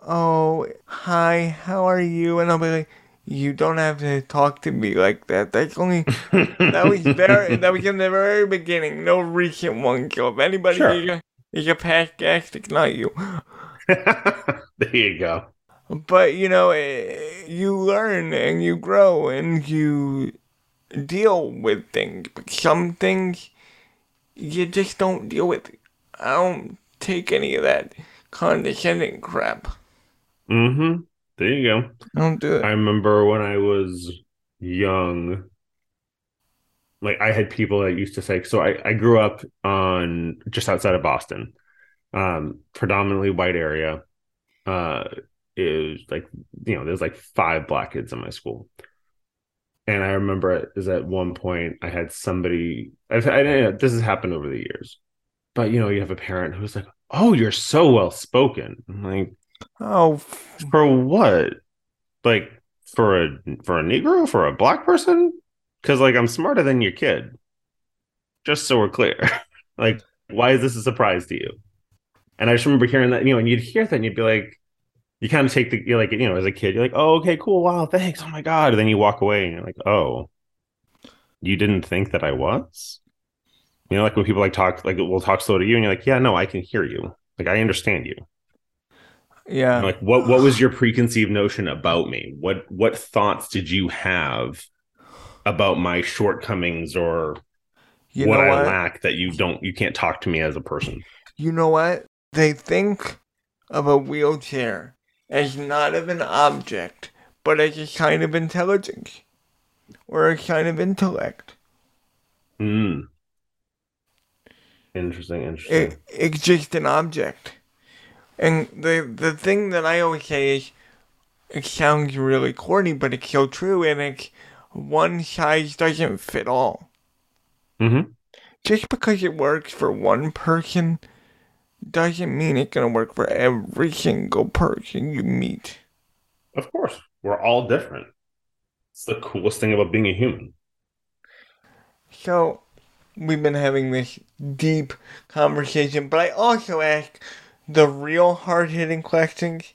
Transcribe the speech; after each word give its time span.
Oh, 0.01 0.67
hi, 0.85 1.55
how 1.63 1.85
are 1.85 2.01
you? 2.01 2.39
And 2.39 2.51
I'll 2.51 2.57
be 2.57 2.69
like, 2.69 2.89
You 3.25 3.53
don't 3.53 3.77
have 3.77 3.99
to 3.99 4.21
talk 4.21 4.61
to 4.63 4.71
me 4.71 4.95
like 4.95 5.27
that. 5.27 5.53
That's 5.53 5.77
only 5.77 6.03
that 6.31 6.85
was 6.87 7.01
very 7.01 7.55
that 7.55 7.71
was 7.71 7.85
in 7.85 7.97
the 7.97 8.09
very 8.09 8.45
beginning, 8.45 9.03
no 9.05 9.19
recent 9.19 9.77
one. 9.81 10.11
So 10.11 10.27
if 10.29 10.39
anybody 10.39 10.77
Sure. 10.77 10.91
is, 10.91 11.09
a, 11.09 11.21
is 11.53 11.67
a 11.67 11.75
past 11.75 12.17
guest, 12.17 12.55
it's 12.55 12.69
not 12.69 12.93
you. 12.95 13.11
there 13.87 14.95
you 14.95 15.17
go. 15.19 15.45
But 15.89 16.33
you 16.35 16.49
know, 16.49 16.71
eh, 16.71 17.45
you 17.47 17.77
learn 17.77 18.33
and 18.33 18.63
you 18.63 18.75
grow 18.75 19.29
and 19.29 19.67
you 19.67 20.33
deal 21.05 21.49
with 21.51 21.89
things. 21.91 22.27
But 22.35 22.49
some 22.49 22.93
things 22.93 23.49
you 24.35 24.65
just 24.65 24.97
don't 24.97 25.29
deal 25.29 25.47
with. 25.47 25.71
I 26.19 26.31
don't 26.33 26.77
take 26.99 27.31
any 27.31 27.55
of 27.55 27.63
that 27.63 27.93
condescending 28.31 29.21
crap. 29.21 29.67
Mm-hmm. 30.49 31.03
There 31.37 31.49
you 31.49 31.63
go. 31.63 31.89
I 32.15 32.19
don't 32.19 32.39
do 32.39 32.57
it. 32.57 32.63
I 32.63 32.69
remember 32.69 33.25
when 33.25 33.41
I 33.41 33.57
was 33.57 34.11
young, 34.59 35.45
like 37.01 37.19
I 37.19 37.31
had 37.31 37.49
people 37.49 37.81
that 37.81 37.97
used 37.97 38.15
to 38.15 38.21
say, 38.21 38.43
so 38.43 38.61
I, 38.61 38.77
I 38.85 38.93
grew 38.93 39.19
up 39.19 39.43
on 39.63 40.39
just 40.49 40.69
outside 40.69 40.95
of 40.95 41.03
Boston, 41.03 41.53
um, 42.13 42.59
predominantly 42.73 43.29
white 43.29 43.55
area. 43.55 44.03
Uh, 44.65 45.03
is 45.55 46.01
like, 46.09 46.25
you 46.65 46.75
know, 46.75 46.85
there's 46.85 47.01
like 47.01 47.15
five 47.15 47.67
black 47.67 47.93
kids 47.93 48.13
in 48.13 48.19
my 48.19 48.29
school. 48.29 48.67
And 49.85 50.01
I 50.03 50.11
remember 50.11 50.51
it 50.51 50.69
is 50.75 50.87
at 50.87 51.05
one 51.05 51.33
point 51.33 51.77
I 51.81 51.89
had 51.89 52.11
somebody, 52.11 52.91
I've, 53.09 53.27
I, 53.27 53.67
I, 53.67 53.71
this 53.71 53.91
has 53.91 54.01
happened 54.01 54.33
over 54.33 54.49
the 54.49 54.57
years, 54.57 54.99
but 55.53 55.71
you 55.71 55.79
know, 55.79 55.89
you 55.89 55.99
have 55.99 56.11
a 56.11 56.15
parent 56.15 56.55
who's 56.55 56.75
like, 56.75 56.87
oh, 57.11 57.33
you're 57.33 57.51
so 57.51 57.91
well 57.91 58.09
spoken. 58.09 58.83
I'm 58.87 59.03
like, 59.03 59.33
oh, 59.79 60.17
for 60.71 60.87
what? 60.87 61.53
Like 62.23 62.51
for 62.95 63.23
a 63.23 63.37
for 63.63 63.79
a 63.79 63.83
Negro, 63.83 64.27
for 64.27 64.47
a 64.47 64.53
black 64.53 64.85
person? 64.85 65.33
Because 65.81 65.99
like 65.99 66.15
I'm 66.15 66.27
smarter 66.27 66.63
than 66.63 66.81
your 66.81 66.91
kid. 66.91 67.37
Just 68.45 68.67
so 68.67 68.79
we're 68.79 68.89
clear. 68.89 69.17
like, 69.77 70.01
why 70.29 70.51
is 70.51 70.61
this 70.61 70.75
a 70.75 70.81
surprise 70.81 71.27
to 71.27 71.35
you? 71.35 71.51
And 72.39 72.49
I 72.49 72.53
just 72.53 72.65
remember 72.65 72.87
hearing 72.87 73.11
that, 73.11 73.25
you 73.25 73.33
know, 73.33 73.39
and 73.39 73.47
you'd 73.47 73.59
hear 73.59 73.85
that 73.85 73.95
and 73.95 74.03
you'd 74.03 74.15
be 74.15 74.21
like, 74.21 74.59
you 75.21 75.29
kind 75.29 75.47
of 75.47 75.53
take 75.53 75.71
the 75.71 75.81
you're 75.85 75.99
like, 75.99 76.11
you 76.11 76.27
know, 76.27 76.35
as 76.35 76.45
a 76.45 76.51
kid, 76.51 76.73
you're 76.75 76.83
like, 76.83 76.93
oh, 76.95 77.15
okay, 77.15 77.37
cool, 77.37 77.63
wow, 77.63 77.85
thanks. 77.85 78.21
Oh 78.21 78.27
my 78.29 78.41
God. 78.41 78.73
And 78.73 78.79
then 78.79 78.87
you 78.87 78.97
walk 78.97 79.21
away 79.21 79.45
and 79.45 79.53
you're 79.53 79.65
like, 79.65 79.77
oh, 79.85 80.29
you 81.41 81.55
didn't 81.57 81.83
think 81.83 82.11
that 82.11 82.23
I 82.23 82.31
was? 82.31 82.99
You 83.89 83.97
know, 83.97 84.03
like 84.03 84.15
when 84.15 84.25
people 84.25 84.41
like 84.41 84.53
talk, 84.53 84.83
like 84.85 84.97
we'll 84.97 85.19
talk 85.21 85.41
slow 85.41 85.57
to 85.57 85.65
you, 85.65 85.75
and 85.75 85.83
you're 85.83 85.93
like, 85.93 86.05
yeah, 86.05 86.19
no, 86.19 86.35
I 86.35 86.45
can 86.45 86.61
hear 86.61 86.83
you. 86.83 87.15
Like 87.37 87.47
I 87.47 87.61
understand 87.61 88.05
you. 88.05 88.15
Yeah. 89.47 89.81
Like 89.81 89.99
what 89.99 90.27
what 90.27 90.41
was 90.41 90.59
your 90.59 90.69
preconceived 90.69 91.31
notion 91.31 91.67
about 91.67 92.09
me? 92.09 92.35
What 92.39 92.65
what 92.71 92.97
thoughts 92.97 93.49
did 93.49 93.69
you 93.69 93.89
have 93.89 94.65
about 95.45 95.79
my 95.79 96.01
shortcomings 96.01 96.95
or 96.95 97.37
You 98.11 98.27
what 98.27 98.39
know 98.39 98.41
I 98.41 98.49
what? 98.49 98.65
lack 98.65 99.01
that 99.01 99.15
you 99.15 99.31
don't 99.33 99.63
you 99.63 99.73
can't 99.73 99.95
talk 99.95 100.21
to 100.21 100.29
me 100.29 100.41
as 100.41 100.55
a 100.55 100.61
person? 100.61 101.05
You 101.37 101.51
know 101.51 101.69
what? 101.69 102.07
They 102.31 102.53
think 102.53 103.19
of 103.69 103.85
a 103.87 103.97
wheelchair 103.97 104.95
as 105.29 105.55
not 105.57 105.93
of 105.93 106.09
an 106.09 106.21
object, 106.23 107.11
but 107.43 107.59
as 107.59 107.77
a 107.77 107.87
kind 107.97 108.23
of 108.23 108.33
intelligence 108.33 109.21
or 110.07 110.29
a 110.29 110.37
kind 110.37 110.67
of 110.67 110.79
intellect. 110.79 111.57
Mm. 112.59 113.09
Interesting, 114.95 115.43
interesting. 115.43 115.97
It, 115.97 115.99
it's 116.07 116.41
just 116.41 116.73
an 116.75 116.85
object. 116.85 117.53
And 118.37 118.67
the 118.67 119.01
the 119.11 119.33
thing 119.35 119.69
that 119.69 119.85
I 119.87 119.99
always 119.99 120.25
say 120.25 120.57
is, 120.57 120.71
it 121.49 121.65
sounds 121.65 122.17
really 122.17 122.53
corny, 122.53 122.93
but 122.93 123.13
it's 123.13 123.29
so 123.29 123.47
true, 123.47 123.83
and 123.83 124.01
it's 124.01 124.31
one 124.71 125.23
size 125.23 125.75
doesn't 125.77 126.19
fit 126.19 126.47
all. 126.47 126.91
mm-hmm. 127.79 128.11
Just 128.65 128.89
because 128.89 129.23
it 129.23 129.35
works 129.35 129.71
for 129.71 129.89
one 129.89 130.31
person 130.33 130.99
doesn't 131.89 132.37
mean 132.37 132.57
it's 132.57 132.71
gonna 132.71 132.89
work 132.89 133.13
for 133.15 133.27
every 133.29 133.91
single 133.91 134.49
person 134.49 135.13
you 135.13 135.23
meet. 135.23 135.79
Of 136.55 136.71
course. 136.71 136.99
We're 137.21 137.39
all 137.39 137.67
different. 137.67 138.07
It's 138.91 139.05
the 139.05 139.19
coolest 139.21 139.59
thing 139.59 139.71
about 139.73 139.91
being 139.91 140.07
a 140.07 140.13
human. 140.13 140.55
So, 142.11 142.61
we've 143.17 143.41
been 143.43 143.53
having 143.55 143.91
this 143.91 144.19
deep 144.55 144.93
conversation, 145.27 146.09
but 146.09 146.19
I 146.19 146.29
also 146.29 146.81
ask 146.81 147.19
the 147.67 147.87
real 147.87 148.33
hard 148.35 148.69
hitting 148.71 149.01
questions. 149.01 149.73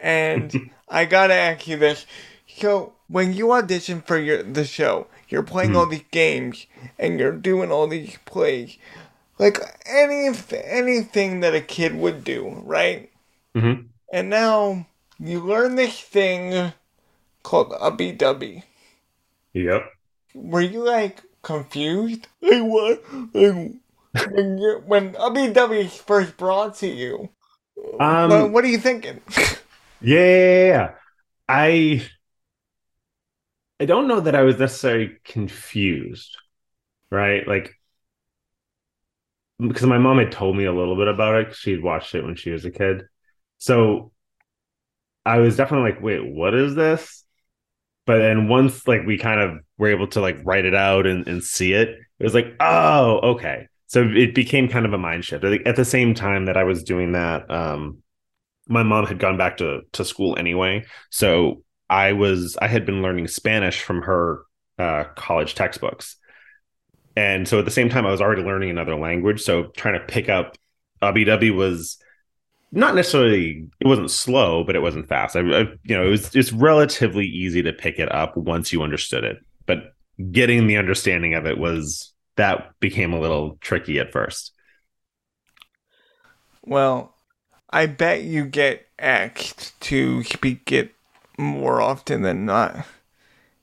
And 0.00 0.70
I 0.88 1.04
gotta 1.04 1.34
ask 1.34 1.66
you 1.66 1.76
this. 1.76 2.06
So, 2.48 2.94
when 3.08 3.32
you 3.34 3.52
audition 3.52 4.00
for 4.02 4.18
your 4.18 4.42
the 4.42 4.64
show, 4.64 5.06
you're 5.28 5.42
playing 5.42 5.70
Hmm. 5.70 5.76
all 5.76 5.86
these 5.86 6.04
games 6.10 6.66
and 6.98 7.18
you're 7.18 7.32
doing 7.32 7.70
all 7.70 7.86
these 7.86 8.16
plays, 8.24 8.78
like 9.38 9.58
any 9.86 10.30
anything 10.52 11.40
that 11.40 11.54
a 11.54 11.60
kid 11.60 11.94
would 11.96 12.24
do, 12.24 12.60
right? 12.64 13.10
Mm-hmm. 13.54 13.82
And 14.12 14.30
now 14.30 14.86
you 15.18 15.40
learn 15.40 15.74
this 15.76 16.00
thing 16.00 16.72
called 17.42 17.70
Ubbi 17.72 18.16
Dubbi. 18.16 18.62
Yep. 19.54 19.86
Were 20.34 20.60
you 20.60 20.82
like 20.84 21.22
confused? 21.42 22.28
Like 22.42 22.62
what? 22.62 23.02
Like, 23.34 23.72
when 24.24 24.58
you 24.58 24.82
when 24.86 25.12
Ubbi 25.14 25.88
first 25.90 26.36
brought 26.36 26.76
to 26.76 26.86
you, 26.86 27.30
Um, 27.98 28.30
what, 28.30 28.52
what 28.52 28.64
are 28.64 28.68
you 28.68 28.78
thinking? 28.78 29.20
Yeah. 30.00 30.94
I 31.48 32.06
I 33.80 33.84
don't 33.84 34.08
know 34.08 34.20
that 34.20 34.34
I 34.34 34.42
was 34.42 34.58
necessarily 34.58 35.16
confused, 35.24 36.36
right? 37.10 37.46
Like 37.48 37.74
because 39.58 39.86
my 39.86 39.98
mom 39.98 40.18
had 40.18 40.32
told 40.32 40.56
me 40.56 40.64
a 40.64 40.72
little 40.72 40.96
bit 40.96 41.08
about 41.08 41.36
it. 41.36 41.54
she'd 41.54 41.82
watched 41.82 42.14
it 42.14 42.24
when 42.24 42.36
she 42.36 42.50
was 42.50 42.64
a 42.64 42.70
kid. 42.70 43.02
So 43.58 44.12
I 45.24 45.38
was 45.38 45.56
definitely 45.56 45.90
like, 45.92 46.02
wait, 46.02 46.24
what 46.24 46.54
is 46.54 46.74
this? 46.74 47.24
But 48.06 48.18
then 48.18 48.48
once 48.48 48.86
like 48.88 49.06
we 49.06 49.18
kind 49.18 49.40
of 49.40 49.60
were 49.78 49.88
able 49.90 50.08
to 50.08 50.20
like 50.22 50.38
write 50.44 50.64
it 50.64 50.74
out 50.74 51.06
and, 51.06 51.26
and 51.28 51.42
see 51.44 51.72
it, 51.74 51.90
it 51.90 52.24
was 52.24 52.34
like, 52.34 52.56
oh, 52.60 53.32
okay. 53.34 53.68
So 53.88 54.02
it 54.02 54.34
became 54.34 54.68
kind 54.68 54.84
of 54.84 54.92
a 54.92 54.98
mind 54.98 55.24
shift. 55.24 55.44
At 55.44 55.76
the 55.76 55.84
same 55.84 56.14
time 56.14 56.46
that 56.46 56.56
I 56.56 56.64
was 56.64 56.82
doing 56.82 57.12
that, 57.12 57.48
um, 57.50 58.02
my 58.68 58.82
mom 58.82 59.06
had 59.06 59.18
gone 59.18 59.36
back 59.36 59.58
to 59.58 59.82
to 59.92 60.04
school 60.04 60.36
anyway. 60.38 60.84
So 61.10 61.62
i 61.88 62.12
was 62.12 62.56
i 62.60 62.66
had 62.66 62.84
been 62.84 63.00
learning 63.00 63.28
spanish 63.28 63.80
from 63.80 64.02
her 64.02 64.42
uh, 64.78 65.04
college 65.14 65.54
textbooks. 65.54 66.16
And 67.16 67.48
so 67.48 67.58
at 67.58 67.64
the 67.64 67.70
same 67.70 67.88
time 67.88 68.06
i 68.06 68.10
was 68.10 68.20
already 68.20 68.42
learning 68.42 68.70
another 68.70 68.96
language. 68.96 69.42
So 69.42 69.64
trying 69.76 69.98
to 69.98 70.06
pick 70.06 70.28
up 70.28 70.56
abw 71.02 71.54
was 71.54 71.98
not 72.72 72.94
necessarily 72.94 73.68
it 73.80 73.86
wasn't 73.86 74.10
slow 74.10 74.64
but 74.64 74.76
it 74.76 74.82
wasn't 74.82 75.08
fast. 75.08 75.36
I, 75.36 75.40
I 75.40 75.60
you 75.84 75.96
know 75.96 76.06
it 76.06 76.10
was 76.10 76.34
it's 76.34 76.52
relatively 76.52 77.26
easy 77.26 77.62
to 77.62 77.72
pick 77.72 77.98
it 77.98 78.10
up 78.12 78.36
once 78.36 78.72
you 78.72 78.82
understood 78.82 79.24
it. 79.24 79.38
But 79.66 79.92
getting 80.30 80.66
the 80.66 80.76
understanding 80.76 81.34
of 81.34 81.46
it 81.46 81.58
was 81.58 82.12
that 82.36 82.78
became 82.80 83.12
a 83.12 83.20
little 83.20 83.58
tricky 83.60 83.98
at 83.98 84.12
first 84.12 84.52
well, 86.66 87.14
I 87.70 87.86
bet 87.86 88.24
you 88.24 88.44
get 88.44 88.86
asked 88.98 89.80
to 89.82 90.24
speak 90.24 90.72
it 90.72 90.92
more 91.38 91.80
often 91.80 92.22
than 92.22 92.44
not. 92.44 92.86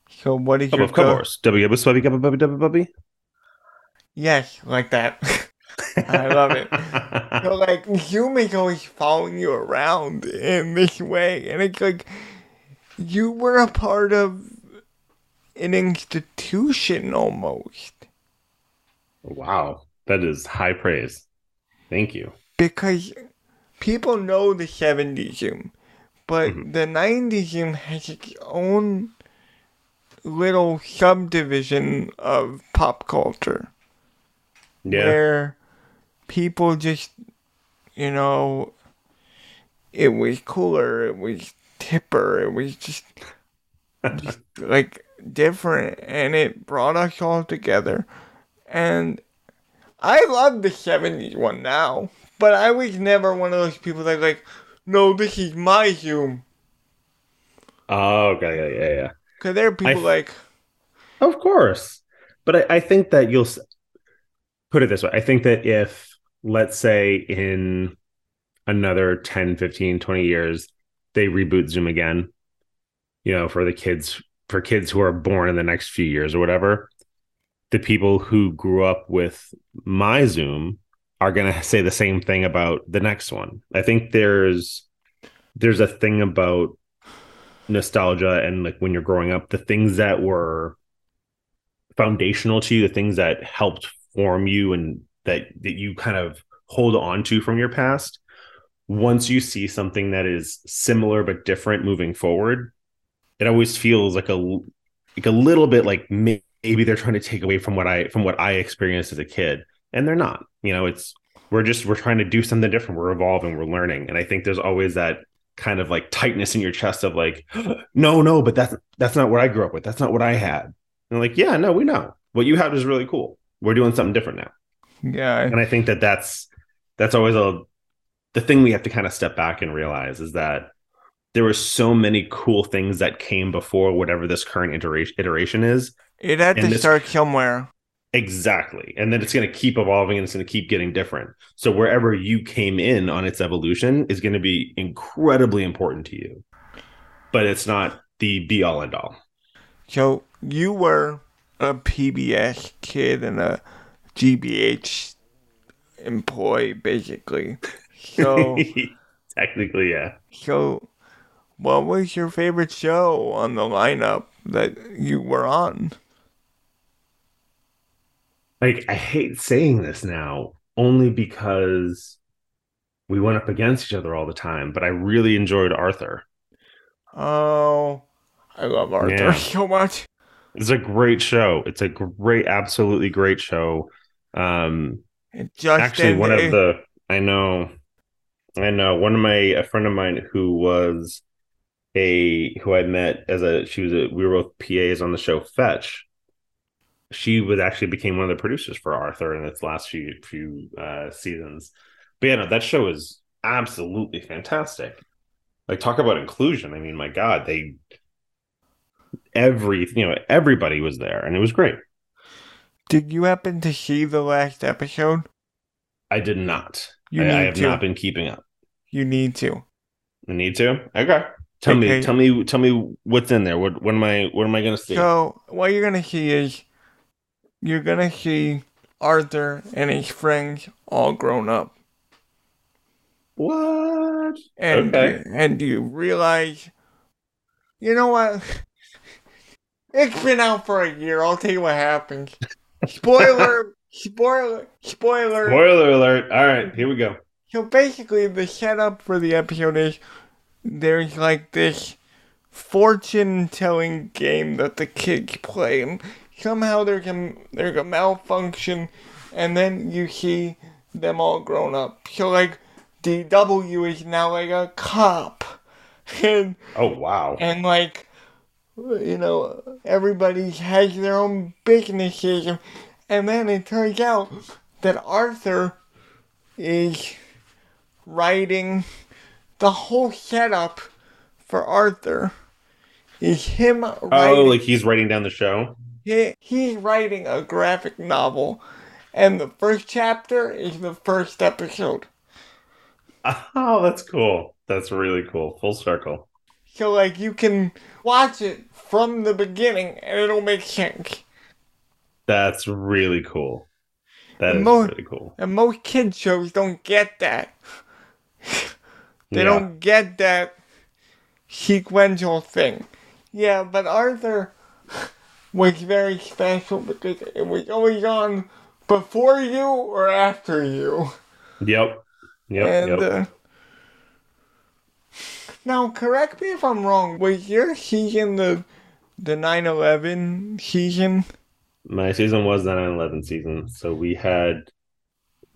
So 0.09 0.36
what 0.38 0.61
is 0.61 0.74
oh, 0.74 0.78
your 0.78 0.86
of 0.86 0.93
course 0.93 1.38
www 1.43 2.88
Yes, 4.15 4.59
like 4.63 4.91
that. 4.91 5.49
I 5.97 6.28
love 6.28 6.51
it. 6.51 6.67
So 7.43 7.55
like 7.55 7.86
humans 7.88 8.53
always 8.53 8.84
following 8.84 9.38
you 9.38 9.51
around 9.51 10.26
in 10.26 10.76
this 10.76 11.01
way, 11.01 11.49
and 11.49 11.61
it's 11.61 11.82
like 11.82 12.05
you 12.97 13.32
were 13.32 13.57
a 13.57 13.67
part 13.67 14.13
of 14.13 14.49
an 15.55 15.74
institution 15.74 17.13
almost 17.13 18.03
Wow, 19.24 19.84
that 20.07 20.24
is 20.24 20.45
high 20.45 20.74
praise. 20.74 21.26
Thank 21.89 22.13
you. 22.13 22.32
because 22.57 23.13
people 23.80 24.17
know 24.17 24.53
the 24.53 24.67
'70s 24.67 25.38
Zoom, 25.38 25.71
but 26.28 26.53
Mhm. 26.53 26.74
the 26.74 26.86
'90s 26.86 27.47
Zoom 27.49 27.74
has 27.74 28.09
its 28.09 28.34
own 28.41 29.09
little 30.24 30.80
subdivision 30.80 32.11
of 32.19 32.61
pop 32.74 33.07
culture. 33.07 33.69
Yeah. 34.86 35.05
where 35.05 35.57
people 36.28 36.76
just, 36.76 37.11
you 37.95 38.11
know, 38.11 38.74
it 39.93 40.09
was 40.09 40.41
cooler, 40.41 41.07
it 41.07 41.17
was 41.17 41.53
tipper, 41.80 42.41
it 42.41 42.51
was 42.53 42.76
just, 42.76 43.05
just 44.17 44.39
like 44.57 45.05
different, 45.32 45.99
and 46.03 46.36
it 46.36 46.65
brought 46.65 46.97
us 46.97 47.21
all 47.21 47.43
together. 47.45 48.05
And 48.74 49.21
I 50.01 50.26
love 50.26 50.61
the 50.63 50.71
70s 50.71 51.36
one 51.36 51.61
now, 51.63 52.09
but 52.39 52.53
I 52.53 52.71
was 52.71 52.99
never 52.99 53.34
one 53.36 53.53
of 53.53 53.59
those 53.59 53.78
people 53.78 54.03
that 54.05 54.21
like, 54.21 54.45
no, 54.86 55.13
this 55.13 55.38
is 55.39 55.55
my 55.55 55.93
Zoom. 55.93 56.43
Oh, 57.89 58.30
okay. 58.38 58.57
Yeah, 58.57 58.80
yeah, 58.86 58.93
yeah. 58.95 59.11
Because 59.38 59.55
there 59.55 59.67
are 59.67 59.76
people 59.76 60.01
f- 60.01 60.01
like, 60.01 60.32
Of 61.21 61.39
course. 61.39 62.01
But 62.45 62.55
I, 62.71 62.76
I 62.76 62.80
think 62.80 63.11
that 63.11 63.30
you'll 63.30 63.45
s- 63.45 63.59
put 64.71 64.84
it 64.84 64.89
this 64.89 65.03
way. 65.03 65.09
I 65.13 65.19
think 65.21 65.43
that 65.43 65.65
if, 65.65 66.09
let's 66.43 66.78
say, 66.78 67.15
in 67.15 67.95
another 68.67 69.17
10, 69.17 69.57
15, 69.57 69.99
20 69.99 70.26
years, 70.26 70.67
they 71.13 71.28
reboot 71.28 71.69
Zoom 71.69 71.88
again, 71.88 72.30
you 73.24 73.34
know, 73.34 73.49
for 73.49 73.65
the 73.65 73.74
kids, 73.74 74.21
for 74.49 74.61
kids 74.61 74.91
who 74.91 75.01
are 75.01 75.13
born 75.13 75.49
in 75.49 75.55
the 75.55 75.63
next 75.63 75.91
few 75.91 76.05
years 76.05 76.36
or 76.36 76.39
whatever, 76.39 76.89
the 77.74 77.80
people 77.80 78.19
who 78.19 78.53
grew 78.53 78.84
up 78.86 79.09
with 79.09 79.51
my 79.84 80.28
Zoom 80.28 80.78
are 81.19 81.32
going 81.32 81.51
to 81.53 81.63
say 81.63 81.82
the 81.82 81.91
same 81.91 82.21
thing 82.21 82.45
about 82.45 82.82
the 82.88 83.01
next 83.01 83.32
one. 83.32 83.63
I 83.74 83.82
think 83.82 84.11
there's 84.11 84.88
there's 85.55 85.80
a 85.80 85.88
thing 85.88 86.21
about 86.21 86.78
nostalgia 87.67 88.43
and 88.43 88.63
like 88.63 88.78
when 88.80 88.93
you're 88.93 89.01
growing 89.01 89.32
up, 89.32 89.49
the 89.49 89.57
things 89.57 89.97
that 89.97 90.21
were 90.21 90.78
foundational 91.97 92.61
to 92.61 92.76
you, 92.76 92.88
the 92.88 92.93
things 92.93 93.15
that 93.15 93.43
helped 93.43 93.88
form 94.13 94.45
you 94.47 94.74
and 94.74 95.01
that 95.26 95.47
that 95.61 95.74
you 95.74 95.95
kind 95.95 96.17
of 96.17 96.43
hold 96.67 96.95
on 96.95 97.24
to 97.24 97.41
from 97.41 97.57
your 97.57 97.69
past. 97.69 98.19
Once 98.88 99.30
you 99.30 99.39
see 99.39 99.67
something 99.67 100.11
that 100.11 100.28
is 100.28 100.59
similar 100.67 101.24
but 101.24 101.45
different 101.45 101.86
moving 101.86 102.13
forward, 102.13 102.71
it 103.39 103.47
always 103.47 103.76
feels 103.78 104.13
like 104.13 104.30
a 104.30 104.36
like 104.36 105.26
a 105.26 105.32
little 105.32 105.67
bit 105.67 105.86
like 105.86 106.05
maybe 106.64 106.84
they're 106.84 106.95
trying 106.95 107.14
to 107.14 107.20
take 107.20 107.43
away 107.43 107.57
from 107.57 107.76
what 107.76 107.88
I 107.88 108.07
from 108.07 108.24
what 108.24 108.39
I 108.39 108.53
experienced 108.53 109.11
as 109.11 109.20
a 109.20 109.26
kid, 109.26 109.66
and 109.91 110.07
they're 110.07 110.16
not. 110.16 110.45
You 110.61 110.74
know, 110.74 110.86
it's 110.86 111.14
we're 111.49 111.64
just 111.64 111.86
we're 111.86 111.95
trying 111.95 112.18
to 112.20 112.26
do 112.26 112.41
something 112.41 112.72
different. 112.72 112.99
We're 112.99 113.11
evolving. 113.11 113.57
We're 113.57 113.66
learning, 113.66 114.09
and 114.09 114.18
I 114.18 114.24
think 114.24 114.43
there's 114.43 114.59
always 114.59 114.95
that 114.95 115.20
kind 115.55 115.80
of 115.80 115.89
like 115.89 116.09
tightness 116.09 116.55
in 116.55 116.61
your 116.61 116.72
chest 116.72 117.03
of 117.03 117.16
like, 117.16 117.45
no, 117.93 118.22
no, 118.22 118.41
but 118.41 118.55
that's 118.55 118.76
that's 118.97 119.16
not 119.16 119.30
what 119.30 119.41
I 119.41 119.47
grew 119.47 119.66
up 119.66 119.74
with. 119.74 119.84
That's 119.84 119.99
not 119.99 120.11
what 120.11 120.22
I 120.22 120.34
had. 120.34 120.74
And 121.11 121.20
like, 121.20 121.38
yeah, 121.38 121.57
no, 121.57 121.72
we 121.72 121.84
know 121.84 122.16
what 122.32 122.45
you 122.45 122.55
have 122.55 122.74
is 122.74 122.86
really 122.86 123.05
cool. 123.05 123.38
We're 123.61 123.76
doing 123.76 123.93
something 123.95 124.14
different 124.14 124.39
now, 124.39 124.51
yeah, 125.03 125.39
and 125.41 125.59
I 125.59 125.66
think 125.66 125.86
that 125.86 126.01
that's 126.01 126.47
that's 126.97 127.16
always 127.16 127.36
a 127.36 127.61
the 128.34 128.41
thing 128.41 128.64
we 128.64 128.72
have 128.72 128.84
to 128.84 128.89
kind 128.89 129.05
of 129.05 129.14
step 129.14 129.36
back 129.36 129.61
and 129.61 129.74
realize 129.74 130.20
is 130.20 130.34
that 130.34 130.72
there 131.34 131.43
were 131.43 131.53
so 131.53 131.93
many 131.93 132.27
cool 132.31 132.63
things 132.63 132.99
that 132.99 133.19
came 133.19 133.51
before 133.51 133.91
whatever 133.91 134.27
this 134.27 134.43
current 134.43 134.73
iteration 134.73 135.15
iteration 135.17 135.63
is. 135.63 135.93
it 136.19 136.39
had 136.39 136.57
and 136.57 136.65
to 136.65 136.71
this- 136.71 136.81
start 136.81 137.05
somewhere. 137.05 137.69
Exactly. 138.15 138.93
And 138.95 139.11
then 139.11 139.23
it's 139.23 139.34
going 139.34 139.47
to 139.47 139.51
keep 139.51 139.75
evolving 139.75 140.19
and 140.19 140.23
it's 140.23 140.34
going 140.34 140.45
to 140.45 140.51
keep 140.51 140.69
getting 140.69 140.93
different. 140.93 141.31
So 141.55 141.71
wherever 141.71 142.13
you 142.13 142.43
came 142.43 142.79
in 142.79 143.09
on 143.09 143.25
its 143.25 143.41
evolution 143.41 144.05
is 144.07 144.21
going 144.21 144.34
to 144.34 144.39
be 144.39 144.71
incredibly 144.77 145.63
important 145.63 146.05
to 146.07 146.15
you. 146.15 146.43
But 147.31 147.47
it's 147.47 147.65
not 147.65 147.99
the 148.19 148.45
be 148.45 148.61
all 148.61 148.81
and 148.81 148.93
all. 148.93 149.15
So 149.88 150.23
you 150.43 150.71
were 150.73 151.21
a 151.59 151.73
PBS 151.73 152.73
kid 152.81 153.23
and 153.23 153.39
a 153.39 153.61
GBH 154.15 155.15
employee, 155.99 156.73
basically. 156.73 157.57
So, 157.97 158.57
technically, 159.36 159.89
yeah. 159.91 160.13
So, 160.31 160.88
what 161.58 161.86
was 161.86 162.16
your 162.16 162.30
favorite 162.30 162.72
show 162.72 163.32
on 163.32 163.56
the 163.56 163.62
lineup 163.62 164.26
that 164.45 164.78
you 164.97 165.22
were 165.22 165.45
on? 165.45 165.91
Like, 168.62 168.86
I 168.88 168.93
hate 168.93 169.39
saying 169.41 169.82
this 169.82 170.04
now, 170.04 170.54
only 170.78 171.10
because 171.10 172.18
we 173.10 173.20
went 173.20 173.38
up 173.38 173.49
against 173.49 173.86
each 173.86 173.93
other 173.93 174.16
all 174.16 174.26
the 174.26 174.34
time, 174.34 174.72
but 174.72 174.84
I 174.84 174.88
really 174.88 175.36
enjoyed 175.36 175.74
Arthur. 175.74 176.24
Oh, 177.16 178.04
I 178.56 178.66
love 178.66 178.93
Arthur 178.93 179.16
yeah. 179.16 179.34
so 179.34 179.68
much. 179.68 180.06
It's 180.56 180.70
a 180.70 180.78
great 180.78 181.22
show. 181.22 181.64
It's 181.66 181.82
a 181.82 181.89
great, 181.89 182.47
absolutely 182.47 183.10
great 183.10 183.41
show. 183.41 183.89
Um, 184.34 185.04
Just 185.58 185.82
actually, 185.82 186.16
one 186.16 186.32
of 186.32 186.51
the 186.51 186.84
I 187.10 187.20
know, 187.20 187.70
I 188.56 188.70
know 188.70 188.95
one 188.95 189.16
of 189.16 189.20
my 189.20 189.36
a 189.36 189.64
friend 189.64 189.88
of 189.88 189.93
mine 189.93 190.26
who 190.32 190.58
was 190.58 191.22
a 191.95 192.57
who 192.59 192.73
I 192.73 192.83
met 192.83 193.25
as 193.27 193.41
a 193.41 193.65
she 193.65 193.81
was 193.81 193.93
a 193.93 194.07
we 194.11 194.25
were 194.25 194.41
both 194.41 194.57
PAs 194.57 195.01
on 195.01 195.11
the 195.11 195.17
show 195.17 195.39
Fetch. 195.39 196.05
She 197.11 197.41
was 197.41 197.59
actually 197.59 197.87
became 197.87 198.17
one 198.17 198.29
of 198.29 198.35
the 198.35 198.41
producers 198.41 198.77
for 198.77 198.95
Arthur 198.95 199.35
in 199.35 199.45
its 199.45 199.61
last 199.61 199.89
few 199.89 200.15
few 200.23 200.69
uh, 200.77 201.11
seasons. 201.11 201.71
But 202.19 202.27
yeah, 202.27 202.35
no, 202.37 202.47
that 202.47 202.63
show 202.63 202.87
is 202.87 203.21
absolutely 203.43 204.21
fantastic. 204.21 204.99
Like 205.67 205.79
talk 205.79 205.99
about 205.99 206.17
inclusion. 206.17 206.73
I 206.73 206.79
mean, 206.79 206.95
my 206.95 207.07
God, 207.07 207.45
they 207.45 207.75
every 209.35 209.87
you 209.95 210.07
know 210.07 210.15
everybody 210.27 210.81
was 210.81 210.97
there, 210.97 211.19
and 211.23 211.35
it 211.35 211.39
was 211.39 211.51
great. 211.51 211.75
Did 212.89 213.13
you 213.13 213.23
happen 213.23 213.61
to 213.61 213.73
see 213.73 214.05
the 214.05 214.21
last 214.21 214.63
episode? 214.63 215.21
I 216.11 216.19
did 216.19 216.37
not. 216.37 216.89
You 217.11 217.23
I, 217.23 217.27
I 217.27 217.41
have 217.43 217.53
to. 217.55 217.61
not 217.61 217.81
been 217.81 217.93
keeping 217.93 218.27
up. 218.27 218.43
You 218.91 219.05
need 219.05 219.35
to. 219.37 219.63
I 220.27 220.33
need 220.33 220.55
to. 220.55 220.89
Okay. 220.95 221.23
Tell 221.64 221.76
me. 221.76 222.01
Tell 222.01 222.14
me. 222.14 222.43
Tell 222.43 222.59
me 222.59 222.93
what's 223.03 223.32
in 223.32 223.45
there. 223.45 223.57
What? 223.57 223.82
What 223.82 223.95
am 223.95 224.03
I? 224.03 224.30
What 224.34 224.45
am 224.45 224.53
I 224.53 224.61
going 224.61 224.76
to 224.76 224.84
see? 224.84 224.95
So 224.95 225.41
what 225.47 225.72
you're 225.72 225.82
going 225.82 226.01
to 226.01 226.07
see 226.07 226.30
is 226.30 226.61
you're 227.61 227.80
going 227.80 227.99
to 227.99 228.11
see 228.16 228.64
Arthur 228.99 229.64
and 229.74 229.89
his 229.89 230.09
friends 230.09 230.68
all 230.89 231.14
grown 231.14 231.47
up. 231.47 231.78
What? 233.36 234.38
And 234.57 234.93
okay. 234.93 235.24
and 235.32 235.57
do 235.57 235.66
you 235.66 235.82
realize, 235.82 236.70
you 237.80 237.93
know 237.95 238.07
what? 238.07 238.41
It's 239.95 240.24
been 240.24 240.39
out 240.39 240.66
for 240.66 240.82
a 240.82 240.91
year. 240.91 241.22
I'll 241.22 241.38
tell 241.38 241.51
you 241.51 241.61
what 241.61 241.76
happens. 241.76 242.32
Spoiler, 242.88 243.76
spoiler, 243.91 244.66
spoiler. 244.82 245.49
Spoiler 245.49 245.91
alert. 245.91 246.32
All 246.32 246.47
right, 246.47 246.74
here 246.74 246.88
we 246.88 246.95
go. 246.95 247.18
So 247.49 247.61
basically, 247.61 248.26
the 248.26 248.47
setup 248.47 249.03
for 249.03 249.20
the 249.20 249.36
episode 249.36 249.78
is 249.78 249.99
there's 250.64 251.18
like 251.18 251.51
this 251.51 251.97
fortune 252.51 253.47
telling 253.47 254.09
game 254.14 254.57
that 254.57 254.78
the 254.78 254.86
kids 254.86 255.38
play, 255.41 255.82
and 255.82 256.01
somehow 256.38 256.84
there's 256.84 257.07
a, 257.07 257.34
there's 257.51 257.78
a 257.78 257.84
malfunction, 257.84 258.89
and 259.34 259.57
then 259.57 259.91
you 259.91 260.07
see 260.07 260.55
them 260.93 261.20
all 261.20 261.39
grown 261.39 261.74
up. 261.74 262.07
So, 262.11 262.30
like, 262.30 262.59
DW 263.01 263.89
is 263.89 264.05
now 264.05 264.32
like 264.32 264.49
a 264.49 264.72
cop. 264.76 265.43
And, 266.22 266.55
oh, 266.76 266.88
wow. 266.88 267.38
And, 267.39 267.64
like, 267.64 268.07
you 268.78 269.18
know, 269.18 269.80
everybody 269.86 270.49
has 270.51 270.95
their 270.95 271.18
own 271.18 271.53
businesses. 271.64 272.57
And 273.09 273.28
then 273.28 273.49
it 273.49 273.66
turns 273.66 273.99
out 273.99 274.32
that 274.82 275.01
Arthur 275.05 275.78
is 276.57 277.16
writing 278.05 278.84
the 279.64 279.72
whole 279.72 280.11
setup 280.11 280.82
for 281.38 281.64
Arthur 281.64 282.34
is 283.22 283.47
him 283.47 283.86
oh, 283.86 283.97
writing. 284.01 284.38
Oh, 284.38 284.43
like 284.43 284.59
he's 284.59 284.84
writing 284.84 285.07
down 285.07 285.24
the 285.24 285.30
show? 285.30 285.78
He, 286.03 286.36
he's 286.38 286.76
writing 286.76 287.28
a 287.28 287.41
graphic 287.41 287.97
novel, 287.97 288.61
and 289.14 289.39
the 289.39 289.47
first 289.47 289.88
chapter 289.88 290.51
is 290.51 290.82
the 290.82 290.93
first 290.93 291.41
episode. 291.41 292.07
Oh, 293.55 293.82
that's 293.82 294.03
cool. 294.03 294.53
That's 294.68 294.91
really 294.91 295.24
cool. 295.24 295.57
Full 295.59 295.76
circle. 295.76 296.28
So, 296.74 296.91
like, 296.91 297.18
you 297.18 297.34
can 297.34 297.72
watch 298.03 298.41
it 298.41 298.66
from 298.74 299.24
the 299.24 299.34
beginning 299.34 299.97
and 299.99 300.20
it'll 300.20 300.41
make 300.41 300.59
sense. 300.59 301.24
That's 302.26 302.68
really 302.68 303.24
cool. 303.24 303.70
That 304.39 304.57
and 304.57 304.59
is 304.59 304.66
most, 304.66 304.89
really 304.89 305.03
cool. 305.03 305.36
And 305.38 305.55
most 305.55 305.84
kid 305.84 306.14
shows 306.14 306.51
don't 306.51 306.84
get 306.84 307.20
that. 307.20 307.55
they 309.34 309.43
yeah. 309.43 309.45
don't 309.45 309.79
get 309.79 310.17
that 310.19 310.55
sequential 311.47 312.41
thing. 312.41 312.86
Yeah, 313.31 313.63
but 313.63 313.88
Arthur 313.88 314.51
was 315.53 315.81
very 315.81 316.19
special 316.19 316.79
because 316.79 317.21
it 317.36 317.47
was 317.47 317.69
always 317.69 318.03
on 318.03 318.49
before 318.88 319.41
you 319.41 319.65
or 319.65 320.07
after 320.09 320.63
you. 320.63 321.09
Yep. 321.65 322.03
Yep. 322.49 322.67
And, 322.67 323.01
yep. 323.01 323.11
Uh, 323.11 323.25
now, 325.65 325.89
correct 325.89 326.41
me 326.41 326.51
if 326.51 326.63
I'm 326.63 326.86
wrong. 326.86 327.19
Was 327.19 327.49
your 327.49 327.75
season 327.75 328.36
the 328.36 328.63
the 329.17 329.36
9/11 329.36 330.59
season? 330.59 331.23
My 331.86 332.11
season 332.11 332.45
was 332.45 332.63
the 332.63 332.71
9/11 332.71 333.25
season. 333.25 333.69
So 333.69 333.93
we 333.93 334.13
had 334.13 334.69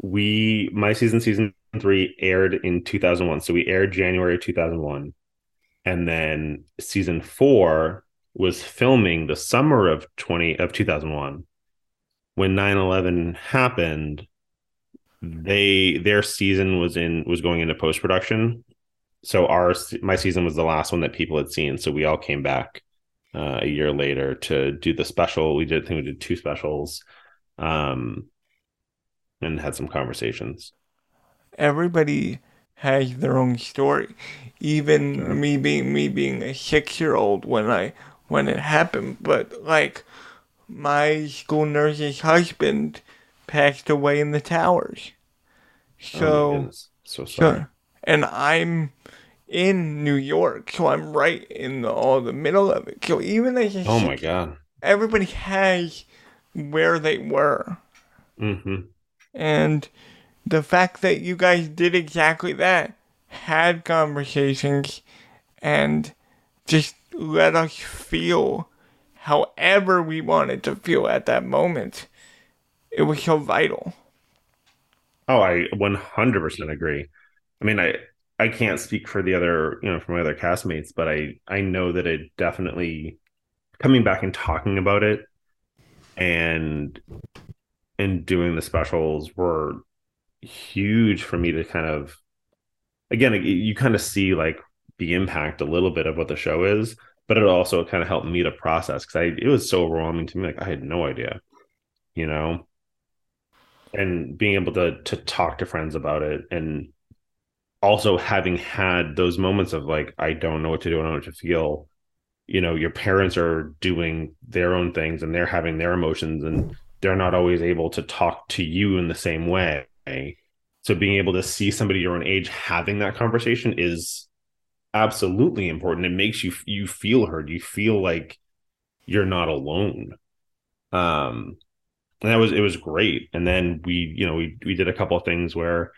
we 0.02 0.70
my 0.74 0.94
season 0.94 1.20
season 1.20 1.54
three 1.80 2.16
aired 2.20 2.54
in 2.54 2.84
2001. 2.84 3.42
So 3.42 3.54
we 3.54 3.66
aired 3.68 3.92
January 3.92 4.38
2001, 4.38 5.14
and 5.86 6.08
then 6.08 6.64
season 6.80 7.22
four 7.22 8.04
was 8.34 8.62
filming 8.62 9.28
the 9.28 9.36
summer 9.36 9.90
of 9.90 10.06
20 10.18 10.60
of 10.60 10.74
2001. 10.74 11.46
When 12.36 12.56
9/11 12.56 13.36
happened, 13.36 14.28
they 15.22 15.98
their 15.98 16.22
season 16.22 16.80
was 16.80 16.98
in 16.98 17.24
was 17.26 17.42
going 17.42 17.62
into 17.62 17.74
post 17.76 18.02
production 18.02 18.64
so 19.24 19.48
our 19.48 19.74
my 20.02 20.16
season 20.16 20.46
was 20.46 20.56
the 20.56 20.64
last 20.64 20.92
one 20.92 21.02
that 21.02 21.14
people 21.14 21.38
had 21.38 21.52
seen. 21.52 21.78
So 21.78 21.92
we 21.92 22.06
all 22.06 22.18
came 22.18 22.44
back 22.44 22.82
uh, 23.36 23.60
a 23.62 23.68
year 23.68 23.92
later 23.92 24.36
to 24.36 24.72
do 24.72 24.94
the 24.94 25.06
special. 25.06 25.56
We 25.56 25.66
did 25.66 25.84
I 25.84 25.88
think 25.88 26.06
we 26.06 26.12
did 26.12 26.22
two 26.22 26.36
specials 26.36 27.04
um 27.60 28.28
and 29.42 29.60
had 29.60 29.76
some 29.76 29.88
conversations 29.88 30.74
everybody 31.58 32.40
has 32.76 33.18
their 33.18 33.38
own 33.38 33.58
story. 33.58 34.16
Even 34.60 35.40
me 35.40 35.58
being 35.58 35.94
me 35.94 36.08
being 36.08 36.42
a 36.42 36.54
six 36.54 37.00
year 37.00 37.16
old 37.16 37.46
when 37.46 37.70
i 37.70 37.94
when 38.28 38.48
it 38.48 38.60
happened. 38.60 39.18
But 39.22 39.64
like 39.64 40.04
my 40.68 41.28
school 41.28 41.66
nurse's 41.66 42.22
husband 42.22 43.02
passed 43.46 43.90
away 43.90 44.20
in 44.20 44.32
the 44.32 44.42
towers. 44.42 45.12
So 46.00 46.70
oh 46.70 46.72
so 47.04 47.26
sorry. 47.26 47.60
So, 47.62 47.68
and 48.04 48.26
i'm 48.26 48.92
in 49.48 50.04
New 50.04 50.16
York, 50.16 50.72
so 50.72 50.88
I'm 50.88 51.16
right 51.16 51.44
in 51.50 51.82
the 51.82 51.92
all 51.92 52.22
the 52.22 52.34
middle 52.34 52.72
of 52.72 52.88
it. 52.88 53.04
So 53.06 53.22
even 53.22 53.58
as 53.58 53.76
oh 53.88 54.00
my 54.00 54.16
god, 54.16 54.58
everybody 54.82 55.26
has 55.26 56.04
where 56.54 57.00
they 57.00 57.18
were, 57.18 57.78
mm-hmm. 58.40 58.82
and 59.34 59.88
the 60.50 60.64
fact 60.64 61.02
that 61.02 61.22
you 61.22 61.36
guys 61.36 61.68
did 61.68 61.96
exactly 61.96 62.54
that, 62.54 62.94
had 63.28 63.86
conversations, 63.86 65.02
and 65.62 66.14
just 66.68 66.96
let 67.14 67.56
us 67.56 67.76
feel 67.78 68.70
however 69.16 70.02
we 70.02 70.22
wanted 70.22 70.64
to 70.64 70.76
feel 70.76 71.08
at 71.08 71.26
that 71.28 71.44
moment. 71.46 72.08
It 72.92 73.04
was 73.04 73.24
so 73.24 73.38
vital. 73.38 73.94
Oh, 75.28 75.42
I 75.42 75.66
100% 75.74 76.72
agree. 76.72 77.08
I 77.62 77.66
mean, 77.66 77.80
I 77.80 77.96
I 78.40 78.50
can't 78.50 78.80
speak 78.80 79.08
for 79.08 79.22
the 79.22 79.34
other, 79.34 79.80
you 79.84 79.92
know, 79.92 80.00
for 80.00 80.14
my 80.14 80.22
other 80.22 80.36
castmates, 80.36 80.94
but 80.96 81.08
I 81.10 81.40
I 81.48 81.62
know 81.62 81.92
that 81.92 82.08
it 82.08 82.32
definitely 82.38 83.20
coming 83.80 84.04
back 84.04 84.24
and 84.24 84.34
talking 84.34 84.78
about 84.78 85.04
it 85.04 85.22
and 86.18 87.00
and 88.00 88.26
doing 88.26 88.56
the 88.56 88.62
specials 88.62 89.36
were 89.36 89.76
huge 90.48 91.24
for 91.24 91.38
me 91.38 91.52
to 91.52 91.64
kind 91.64 91.86
of 91.86 92.18
again 93.12 93.34
you 93.44 93.76
kind 93.76 93.96
of 93.96 94.02
see 94.02 94.34
like 94.34 94.60
the 94.98 95.14
impact 95.14 95.62
a 95.62 95.66
little 95.66 95.92
bit 95.92 96.08
of 96.08 96.18
what 96.18 96.28
the 96.28 96.36
show 96.36 96.64
is 96.64 96.96
but 97.28 97.38
it 97.38 97.44
also 97.44 97.84
kind 97.86 98.02
of 98.02 98.08
helped 98.08 98.26
me 98.26 98.44
to 98.44 98.52
process 98.52 99.06
because 99.06 99.16
i 99.16 99.24
it 99.24 99.48
was 99.48 99.70
so 99.70 99.84
overwhelming 99.84 100.28
to 100.28 100.38
me 100.38 100.48
like 100.48 100.62
i 100.62 100.70
had 100.70 100.84
no 100.84 101.06
idea 101.06 101.40
you 102.18 102.26
know, 102.26 102.66
and 103.94 104.38
being 104.38 104.56
able 104.56 104.74
to 104.74 105.02
to 105.04 105.16
talk 105.16 105.60
to 105.60 105.66
friends 105.68 105.94
about 105.94 106.24
it 106.24 106.42
and 106.50 106.90
also 107.82 108.18
having 108.18 108.58
had 108.58 109.16
those 109.16 109.38
moments 109.38 109.72
of 109.72 109.86
like 109.86 110.16
I 110.18 110.34
don't 110.34 110.64
know 110.64 110.70
what 110.70 110.82
to 110.82 110.90
do, 110.90 111.00
I 111.00 111.04
don't 111.04 111.12
know 111.12 111.18
what 111.18 111.26
to 111.26 111.32
feel. 111.32 111.88
You 112.48 112.62
know, 112.62 112.76
your 112.76 112.90
parents 112.90 113.38
are 113.38 113.76
doing 113.82 114.36
their 114.48 114.74
own 114.74 114.94
things 114.94 115.22
and 115.22 115.34
they're 115.34 115.46
having 115.46 115.78
their 115.78 115.94
emotions 115.94 116.44
and 116.44 116.76
they're 117.02 117.16
not 117.16 117.36
always 117.36 117.62
able 117.62 117.92
to 117.92 118.02
talk 118.02 118.48
to 118.50 118.64
you 118.64 118.98
in 118.98 119.10
the 119.10 119.16
same 119.16 119.48
way. 119.48 119.86
So 120.82 120.96
being 120.96 121.18
able 121.18 121.34
to 121.34 121.44
see 121.44 121.72
somebody 121.72 122.00
your 122.00 122.16
own 122.16 122.26
age 122.26 122.48
having 122.48 123.00
that 123.00 123.16
conversation 123.16 123.76
is 123.78 124.28
absolutely 124.94 125.68
important. 125.70 126.06
It 126.06 126.12
makes 126.12 126.44
you 126.44 126.54
you 126.66 126.88
feel 126.88 127.26
heard. 127.26 127.50
You 127.50 127.60
feel 127.60 128.02
like 128.02 128.38
you're 129.06 129.26
not 129.26 129.48
alone. 129.48 130.12
Um 130.92 131.58
and 132.22 132.32
that 132.32 132.38
was 132.38 132.52
it 132.52 132.62
was 132.62 132.78
great. 132.78 133.30
And 133.34 133.46
then 133.46 133.82
we, 133.86 134.14
you 134.16 134.26
know, 134.26 134.36
we 134.36 134.58
we 134.66 134.76
did 134.76 134.88
a 134.88 134.94
couple 134.94 135.18
of 135.18 135.24
things 135.24 135.56
where 135.56 135.92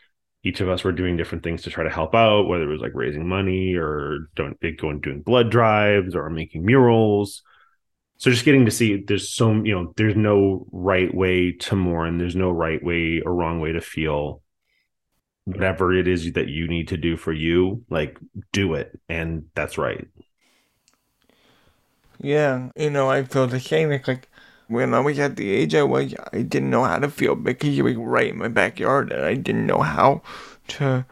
each 0.44 0.62
of 0.62 0.70
us 0.70 0.84
were 0.84 0.92
doing 0.92 1.18
different 1.18 1.44
things 1.44 1.64
to 1.64 1.70
try 1.70 1.84
to 1.84 1.90
help 1.90 2.16
out, 2.16 2.48
whether 2.48 2.64
it 2.64 2.72
was 2.72 2.82
like 2.82 2.94
raising 2.96 3.28
money 3.28 3.76
or 3.76 4.30
don't 4.36 4.58
going 4.78 5.02
doing 5.02 5.22
blood 5.22 5.52
drives 5.52 6.16
or 6.16 6.30
making 6.30 6.66
murals. 6.66 7.42
So 8.20 8.30
just 8.30 8.44
getting 8.44 8.66
to 8.66 8.72
see 8.72 8.98
there's 8.98 9.30
so 9.30 9.54
you 9.64 9.74
know 9.74 9.94
there's 9.96 10.18
no 10.18 10.68
right 10.74 11.14
way 11.14 11.54
to 11.54 11.76
mourn, 11.76 12.18
there's 12.18 12.36
no 12.36 12.52
right 12.52 12.84
way 12.84 13.22
or 13.26 13.34
wrong 13.34 13.62
way 13.62 13.72
to 13.72 13.82
feel. 13.82 14.44
Whatever 15.46 15.94
it 15.94 16.08
is 16.08 16.34
that 16.34 16.50
you 16.50 16.68
need 16.68 16.90
to 16.90 16.98
do 16.98 17.16
for 17.16 17.32
you, 17.32 17.84
like 17.90 18.20
do 18.52 18.74
it, 18.76 19.00
and 19.08 19.46
that's 19.56 19.78
right. 19.78 20.06
Yeah, 22.20 22.70
you 22.76 22.90
know 22.90 23.10
I 23.10 23.24
feel 23.24 23.48
the 23.48 23.60
same. 23.60 23.90
It's 23.94 24.08
like 24.08 24.28
when 24.68 24.94
I 24.94 25.00
was 25.00 25.18
at 25.18 25.38
the 25.38 25.50
age 25.50 25.74
I 25.74 25.84
was, 25.84 26.14
I 26.34 26.42
didn't 26.42 26.70
know 26.70 26.84
how 26.84 27.00
to 27.00 27.10
feel 27.10 27.36
because 27.36 27.80
it 27.80 27.84
was 27.84 27.96
right 27.96 28.32
in 28.32 28.38
my 28.38 28.50
backyard, 28.50 29.14
and 29.14 29.24
I 29.24 29.36
didn't 29.36 29.66
know 29.66 29.80
how 29.80 30.22
to, 30.68 31.06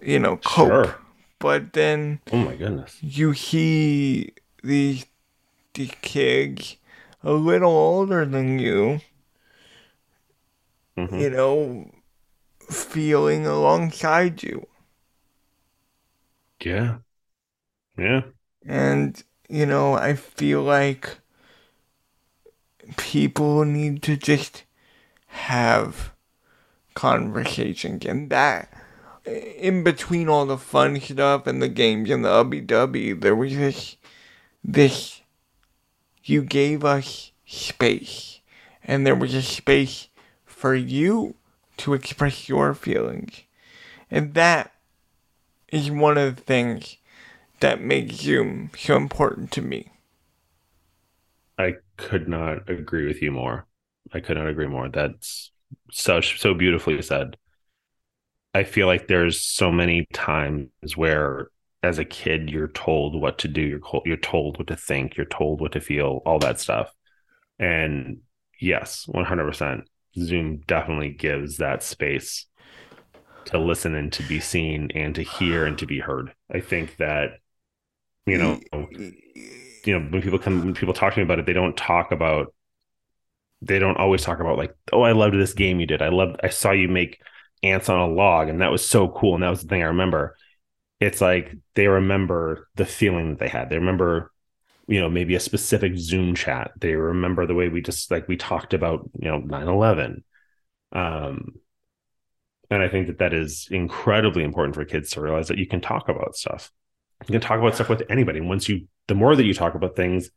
you 0.00 0.20
know, 0.20 0.36
cope. 0.36 0.68
Sure. 0.68 0.94
But 1.40 1.72
then, 1.72 2.20
oh 2.32 2.38
my 2.38 2.54
goodness, 2.54 2.96
you 3.02 3.34
see 3.34 4.32
these 4.62 5.04
these 5.74 5.92
kids 6.02 6.76
a 7.22 7.32
little 7.32 7.70
older 7.70 8.24
than 8.24 8.58
you, 8.58 9.00
mm-hmm. 10.96 11.18
you 11.18 11.30
know, 11.30 11.90
feeling 12.70 13.46
alongside 13.46 14.42
you. 14.42 14.66
Yeah. 16.60 16.98
Yeah. 17.96 18.22
And, 18.66 19.22
you 19.48 19.66
know, 19.66 19.94
I 19.94 20.14
feel 20.14 20.62
like 20.62 21.18
people 22.96 23.64
need 23.64 24.02
to 24.02 24.16
just 24.16 24.64
have 25.26 26.12
conversations 26.94 28.04
and 28.04 28.28
that 28.28 28.70
in 29.24 29.82
between 29.82 30.28
all 30.28 30.44
the 30.44 30.58
fun 30.58 31.00
stuff 31.00 31.46
and 31.46 31.62
the 31.62 31.68
games 31.68 32.10
and 32.10 32.24
the 32.24 32.28
ubbi 32.28 32.64
dubbi 32.64 33.18
there 33.18 33.34
was 33.34 33.56
this 33.56 33.96
this 34.62 35.21
you 36.24 36.42
gave 36.42 36.84
us 36.84 37.32
space 37.46 38.40
and 38.84 39.06
there 39.06 39.14
was 39.14 39.34
a 39.34 39.42
space 39.42 40.08
for 40.44 40.74
you 40.74 41.34
to 41.76 41.94
express 41.94 42.48
your 42.48 42.74
feelings 42.74 43.42
and 44.10 44.34
that 44.34 44.72
is 45.68 45.90
one 45.90 46.18
of 46.18 46.36
the 46.36 46.42
things 46.42 46.96
that 47.60 47.80
makes 47.80 48.16
Zoom 48.16 48.70
so 48.76 48.96
important 48.96 49.50
to 49.52 49.62
me 49.62 49.90
I 51.58 51.74
could 51.96 52.28
not 52.28 52.68
agree 52.68 53.06
with 53.06 53.22
you 53.22 53.30
more. 53.30 53.66
I 54.12 54.20
could 54.20 54.36
not 54.36 54.48
agree 54.48 54.66
more. 54.66 54.88
That's 54.88 55.50
such 55.90 56.40
so 56.40 56.54
beautifully 56.54 57.00
said. 57.02 57.36
I 58.54 58.64
feel 58.64 58.86
like 58.86 59.06
there's 59.06 59.40
so 59.40 59.72
many 59.72 60.06
times 60.12 60.68
where 60.96 61.48
as 61.82 61.98
a 61.98 62.04
kid 62.04 62.50
you're 62.50 62.68
told 62.68 63.20
what 63.20 63.38
to 63.38 63.48
do, 63.48 63.62
you're 63.62 63.80
you're 64.04 64.16
told 64.16 64.58
what 64.58 64.68
to 64.68 64.76
think, 64.76 65.16
you're 65.16 65.26
told 65.26 65.60
what 65.60 65.72
to 65.72 65.80
feel, 65.80 66.22
all 66.24 66.38
that 66.38 66.60
stuff. 66.60 66.92
And 67.58 68.18
yes, 68.60 69.06
100% 69.08 69.82
Zoom 70.16 70.58
definitely 70.66 71.10
gives 71.10 71.56
that 71.56 71.82
space 71.82 72.46
to 73.46 73.58
listen 73.58 73.94
and 73.94 74.12
to 74.12 74.22
be 74.22 74.40
seen 74.40 74.90
and 74.94 75.14
to 75.14 75.22
hear 75.22 75.66
and 75.66 75.76
to 75.78 75.86
be 75.86 75.98
heard. 75.98 76.32
I 76.52 76.60
think 76.60 76.96
that 76.98 77.38
you 78.26 78.38
know 78.38 78.60
you 78.72 79.98
know 79.98 80.06
when 80.10 80.22
people 80.22 80.38
come 80.38 80.64
when 80.64 80.74
people 80.74 80.94
talk 80.94 81.14
to 81.14 81.20
me 81.20 81.24
about 81.24 81.38
it 81.38 81.46
they 81.46 81.52
don't 81.52 81.76
talk 81.76 82.12
about 82.12 82.54
they 83.60 83.78
don't 83.78 83.96
always 83.96 84.22
talk 84.22 84.40
about 84.40 84.58
like 84.58 84.74
oh 84.92 85.02
i 85.02 85.12
loved 85.12 85.34
this 85.34 85.54
game 85.54 85.80
you 85.80 85.86
did 85.86 86.02
i 86.02 86.08
loved 86.08 86.36
i 86.42 86.48
saw 86.48 86.70
you 86.70 86.88
make 86.88 87.20
ants 87.62 87.88
on 87.88 87.98
a 87.98 88.06
log 88.06 88.48
and 88.48 88.60
that 88.60 88.70
was 88.70 88.86
so 88.86 89.08
cool 89.08 89.34
and 89.34 89.42
that 89.42 89.50
was 89.50 89.62
the 89.62 89.68
thing 89.68 89.82
i 89.82 89.86
remember 89.86 90.36
it's 91.02 91.20
like 91.20 91.54
they 91.74 91.88
remember 91.88 92.68
the 92.76 92.86
feeling 92.86 93.30
that 93.30 93.38
they 93.38 93.48
had. 93.48 93.70
They 93.70 93.78
remember 93.78 94.32
you 94.88 95.00
know 95.00 95.08
maybe 95.08 95.34
a 95.34 95.40
specific 95.40 95.96
zoom 95.96 96.34
chat. 96.34 96.72
They 96.76 96.94
remember 96.94 97.46
the 97.46 97.54
way 97.54 97.68
we 97.68 97.80
just 97.82 98.10
like 98.10 98.28
we 98.28 98.36
talked 98.36 98.74
about 98.74 99.08
you 99.18 99.28
know 99.30 99.40
9-11 99.40 100.22
um 100.94 101.54
and 102.68 102.82
i 102.82 102.88
think 102.88 103.06
that 103.06 103.16
that 103.16 103.32
is 103.32 103.66
incredibly 103.70 104.44
important 104.44 104.74
for 104.74 104.84
kids 104.84 105.08
to 105.08 105.22
realize 105.22 105.48
that 105.48 105.56
you 105.56 105.66
can 105.66 105.80
talk 105.80 106.08
about 106.10 106.36
stuff. 106.36 106.70
You 107.26 107.32
can 107.32 107.40
talk 107.40 107.58
about 107.58 107.74
stuff 107.74 107.88
with 107.88 108.02
anybody. 108.10 108.40
Once 108.40 108.68
you 108.68 108.88
the 109.08 109.14
more 109.14 109.34
that 109.36 109.44
you 109.44 109.54
talk 109.54 109.74
about 109.74 109.96
things, 109.96 110.30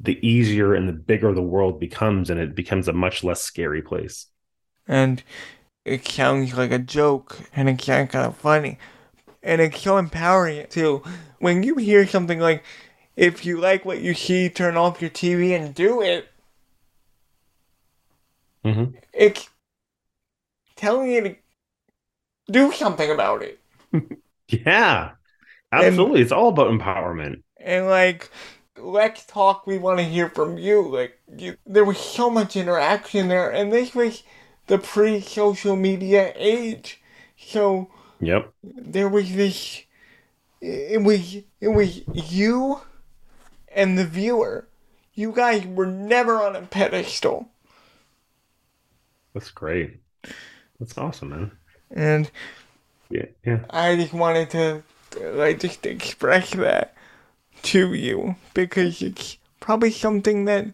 the 0.00 0.18
easier 0.26 0.74
and 0.74 0.88
the 0.88 0.92
bigger 0.92 1.32
the 1.32 1.42
world 1.42 1.80
becomes, 1.80 2.30
and 2.30 2.40
it 2.40 2.54
becomes 2.54 2.88
a 2.88 2.92
much 2.92 3.24
less 3.24 3.42
scary 3.42 3.82
place. 3.82 4.26
And 4.86 5.22
it 5.84 6.06
sounds 6.06 6.56
like 6.56 6.70
a 6.72 6.78
joke, 6.78 7.38
and 7.54 7.68
it 7.68 7.80
sounds 7.80 8.10
kind 8.10 8.26
of 8.26 8.36
funny, 8.36 8.78
and 9.44 9.60
it's 9.60 9.80
so 9.80 9.96
empowering 9.96 10.66
too. 10.68 11.02
When 11.38 11.62
you 11.62 11.76
hear 11.76 12.06
something 12.06 12.40
like, 12.40 12.64
"If 13.16 13.46
you 13.46 13.60
like 13.60 13.84
what 13.84 14.00
you 14.00 14.14
see, 14.14 14.48
turn 14.48 14.76
off 14.76 15.00
your 15.00 15.10
TV 15.10 15.54
and 15.54 15.74
do 15.74 16.02
it," 16.02 16.28
mm-hmm. 18.64 18.96
it's 19.12 19.48
telling 20.74 21.12
you 21.12 21.20
to 21.22 21.36
do 22.50 22.72
something 22.72 23.10
about 23.10 23.42
it. 23.42 23.60
yeah, 24.48 25.12
absolutely. 25.70 26.16
And, 26.16 26.22
it's 26.22 26.32
all 26.32 26.48
about 26.48 26.70
empowerment 26.70 27.44
and 27.64 27.86
like 27.86 28.30
let's 28.76 29.24
talk 29.24 29.66
we 29.66 29.78
want 29.78 29.98
to 29.98 30.04
hear 30.04 30.28
from 30.28 30.58
you 30.58 30.82
like 30.88 31.18
you, 31.36 31.56
there 31.66 31.84
was 31.84 31.98
so 31.98 32.28
much 32.28 32.56
interaction 32.56 33.28
there 33.28 33.50
and 33.50 33.72
this 33.72 33.94
was 33.94 34.22
the 34.66 34.78
pre-social 34.78 35.74
media 35.74 36.32
age 36.36 37.00
so 37.36 37.90
yep 38.20 38.52
there 38.62 39.08
was 39.08 39.34
this 39.34 39.82
it 40.60 41.02
was 41.02 41.36
it 41.60 41.68
was 41.68 42.00
you 42.12 42.80
and 43.74 43.98
the 43.98 44.06
viewer 44.06 44.66
you 45.14 45.32
guys 45.32 45.66
were 45.66 45.86
never 45.86 46.42
on 46.42 46.56
a 46.56 46.62
pedestal 46.62 47.48
that's 49.32 49.50
great 49.50 50.00
that's 50.78 50.96
awesome 50.96 51.30
man 51.30 51.50
and 51.90 52.30
yeah 53.10 53.26
yeah 53.44 53.60
i 53.70 53.94
just 53.96 54.12
wanted 54.12 54.50
to 54.50 54.82
like 55.20 55.60
just 55.60 55.84
express 55.86 56.50
that 56.50 56.94
to 57.62 57.94
you 57.94 58.36
because 58.52 59.02
it's 59.02 59.38
probably 59.60 59.90
something 59.90 60.44
that 60.44 60.66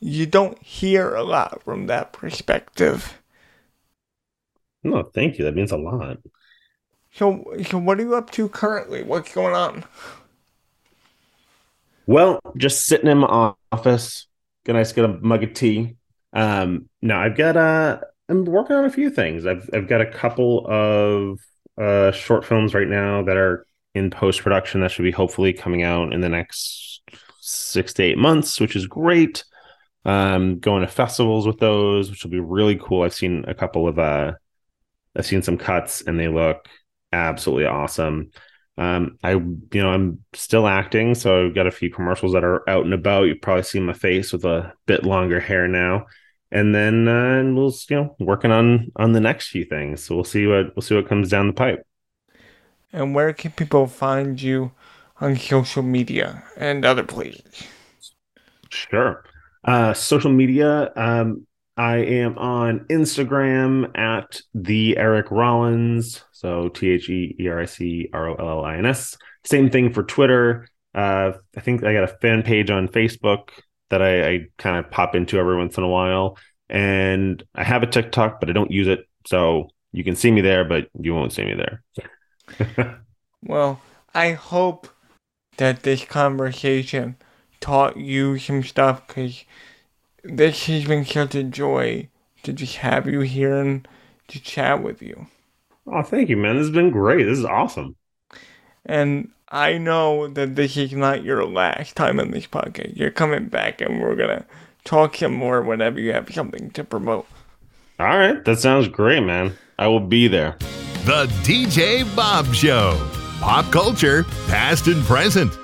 you 0.00 0.26
don't 0.26 0.62
hear 0.62 1.14
a 1.14 1.22
lot 1.22 1.62
from 1.64 1.86
that 1.86 2.12
perspective. 2.12 3.20
No, 4.82 5.02
thank 5.02 5.38
you. 5.38 5.44
That 5.44 5.54
means 5.54 5.72
a 5.72 5.76
lot. 5.76 6.18
So, 7.16 7.44
so 7.70 7.78
what 7.78 7.98
are 7.98 8.02
you 8.02 8.14
up 8.14 8.30
to 8.32 8.46
currently? 8.50 9.02
What's 9.02 9.32
going 9.32 9.54
on? 9.54 9.84
Well, 12.06 12.40
just 12.56 12.86
sitting 12.86 13.08
in 13.08 13.18
my 13.18 13.54
office, 13.72 14.26
gonna 14.64 14.80
nice 14.80 14.92
get 14.92 15.06
a 15.06 15.08
mug 15.08 15.42
of 15.42 15.54
tea. 15.54 15.96
Um, 16.32 16.88
no, 17.00 17.16
I've 17.16 17.36
got 17.36 17.56
uh 17.56 18.00
I'm 18.28 18.44
working 18.44 18.76
on 18.76 18.84
a 18.84 18.90
few 18.90 19.08
things. 19.10 19.46
I've 19.46 19.68
I've 19.72 19.88
got 19.88 20.02
a 20.02 20.10
couple 20.10 20.66
of 20.68 21.40
uh 21.80 22.12
short 22.12 22.44
films 22.44 22.74
right 22.74 22.86
now 22.88 23.22
that 23.22 23.36
are 23.36 23.66
in 23.94 24.10
post 24.10 24.42
production 24.42 24.82
that 24.82 24.90
should 24.90 25.02
be 25.04 25.10
hopefully 25.10 25.54
coming 25.54 25.82
out 25.82 26.12
in 26.12 26.20
the 26.20 26.28
next 26.28 27.00
six 27.40 27.94
to 27.94 28.02
eight 28.02 28.18
months, 28.18 28.60
which 28.60 28.76
is 28.76 28.86
great. 28.86 29.42
Um, 30.04 30.60
going 30.60 30.82
to 30.82 30.88
festivals 30.88 31.46
with 31.46 31.58
those, 31.58 32.10
which 32.10 32.22
will 32.22 32.30
be 32.30 32.40
really 32.40 32.76
cool. 32.76 33.02
I've 33.02 33.14
seen 33.14 33.44
a 33.48 33.54
couple 33.54 33.88
of 33.88 33.98
uh, 33.98 34.34
I've 35.16 35.26
seen 35.26 35.42
some 35.42 35.58
cuts 35.58 36.02
and 36.02 36.20
they 36.20 36.28
look 36.28 36.68
absolutely 37.16 37.66
awesome. 37.66 38.30
Um, 38.78 39.18
I 39.22 39.32
you 39.32 39.60
know 39.72 39.90
I'm 39.90 40.24
still 40.34 40.66
acting, 40.66 41.14
so 41.14 41.46
I've 41.46 41.54
got 41.54 41.66
a 41.66 41.70
few 41.70 41.90
commercials 41.90 42.32
that 42.34 42.44
are 42.44 42.68
out 42.68 42.84
and 42.84 42.94
about. 42.94 43.24
You've 43.24 43.40
probably 43.40 43.62
seen 43.62 43.86
my 43.86 43.94
face 43.94 44.32
with 44.32 44.44
a 44.44 44.72
bit 44.86 45.04
longer 45.04 45.40
hair 45.40 45.66
now, 45.68 46.06
and 46.50 46.74
then 46.74 47.08
uh, 47.08 47.42
we'll 47.54 47.74
you 47.88 47.96
know 47.96 48.16
working 48.18 48.50
on 48.52 48.92
on 48.96 49.12
the 49.12 49.20
next 49.20 49.48
few 49.48 49.64
things. 49.64 50.04
So 50.04 50.14
we'll 50.14 50.24
see 50.24 50.46
what 50.46 50.74
we'll 50.76 50.82
see 50.82 50.94
what 50.94 51.08
comes 51.08 51.30
down 51.30 51.46
the 51.48 51.54
pipe. 51.54 51.86
And 52.92 53.14
where 53.14 53.32
can 53.32 53.52
people 53.52 53.86
find 53.86 54.40
you 54.40 54.72
on 55.20 55.36
social 55.36 55.82
media 55.82 56.44
and 56.56 56.84
other 56.84 57.02
places? 57.02 57.64
Sure. 58.70 59.24
Uh, 59.64 59.94
social 59.94 60.30
media, 60.30 60.92
um, 60.96 61.46
I 61.76 61.96
am 61.96 62.38
on 62.38 62.80
Instagram 62.90 63.96
at 63.98 64.40
the 64.54 64.96
Eric 64.96 65.30
Rollins. 65.30 66.22
So 66.36 66.68
T 66.68 66.90
H 66.90 67.08
E 67.08 67.34
E 67.40 67.48
R 67.48 67.60
I 67.60 67.64
C 67.64 68.10
R 68.12 68.28
O 68.28 68.34
L 68.34 68.48
L 68.58 68.64
I 68.66 68.76
N 68.76 68.84
S. 68.84 69.16
Same 69.44 69.70
thing 69.70 69.90
for 69.90 70.02
Twitter. 70.02 70.68
Uh, 70.94 71.32
I 71.56 71.60
think 71.60 71.82
I 71.82 71.94
got 71.94 72.04
a 72.04 72.18
fan 72.20 72.42
page 72.42 72.68
on 72.68 72.88
Facebook 72.88 73.48
that 73.88 74.02
I, 74.02 74.28
I 74.28 74.46
kind 74.58 74.76
of 74.76 74.90
pop 74.90 75.14
into 75.14 75.38
every 75.38 75.56
once 75.56 75.78
in 75.78 75.82
a 75.82 75.88
while. 75.88 76.36
And 76.68 77.42
I 77.54 77.64
have 77.64 77.82
a 77.82 77.86
TikTok, 77.86 78.38
but 78.38 78.50
I 78.50 78.52
don't 78.52 78.70
use 78.70 78.86
it. 78.86 79.08
So 79.26 79.70
you 79.92 80.04
can 80.04 80.14
see 80.14 80.30
me 80.30 80.42
there, 80.42 80.62
but 80.62 80.90
you 81.00 81.14
won't 81.14 81.32
see 81.32 81.42
me 81.42 81.54
there. 81.54 83.00
well, 83.42 83.80
I 84.14 84.32
hope 84.32 84.88
that 85.56 85.84
this 85.84 86.04
conversation 86.04 87.16
taught 87.60 87.96
you 87.96 88.38
some 88.38 88.62
stuff 88.62 89.06
because 89.06 89.42
this 90.22 90.66
has 90.66 90.84
been 90.84 91.06
such 91.06 91.34
a 91.34 91.44
joy 91.44 92.10
to 92.42 92.52
just 92.52 92.76
have 92.76 93.06
you 93.06 93.20
here 93.20 93.56
and 93.56 93.88
to 94.28 94.38
chat 94.38 94.82
with 94.82 95.00
you. 95.00 95.28
Oh, 95.86 96.02
thank 96.02 96.28
you, 96.28 96.36
man. 96.36 96.56
This 96.56 96.66
has 96.66 96.74
been 96.74 96.90
great. 96.90 97.24
This 97.24 97.38
is 97.38 97.44
awesome. 97.44 97.96
And 98.84 99.30
I 99.48 99.78
know 99.78 100.28
that 100.28 100.56
this 100.56 100.76
is 100.76 100.92
not 100.92 101.22
your 101.22 101.44
last 101.46 101.96
time 101.96 102.18
on 102.18 102.30
this 102.30 102.46
podcast. 102.46 102.96
You're 102.96 103.10
coming 103.10 103.46
back 103.46 103.80
and 103.80 104.00
we're 104.00 104.16
going 104.16 104.38
to 104.40 104.46
talk 104.84 105.16
some 105.16 105.34
more 105.34 105.62
whenever 105.62 106.00
you 106.00 106.12
have 106.12 106.32
something 106.32 106.70
to 106.70 106.84
promote. 106.84 107.26
All 107.98 108.06
right. 108.06 108.44
That 108.44 108.58
sounds 108.58 108.88
great, 108.88 109.22
man. 109.22 109.56
I 109.78 109.86
will 109.86 110.00
be 110.00 110.28
there. 110.28 110.56
The 111.04 111.26
DJ 111.42 112.04
Bob 112.16 112.52
Show. 112.54 112.98
Pop 113.40 113.70
culture, 113.70 114.24
past 114.48 114.88
and 114.88 115.02
present. 115.04 115.56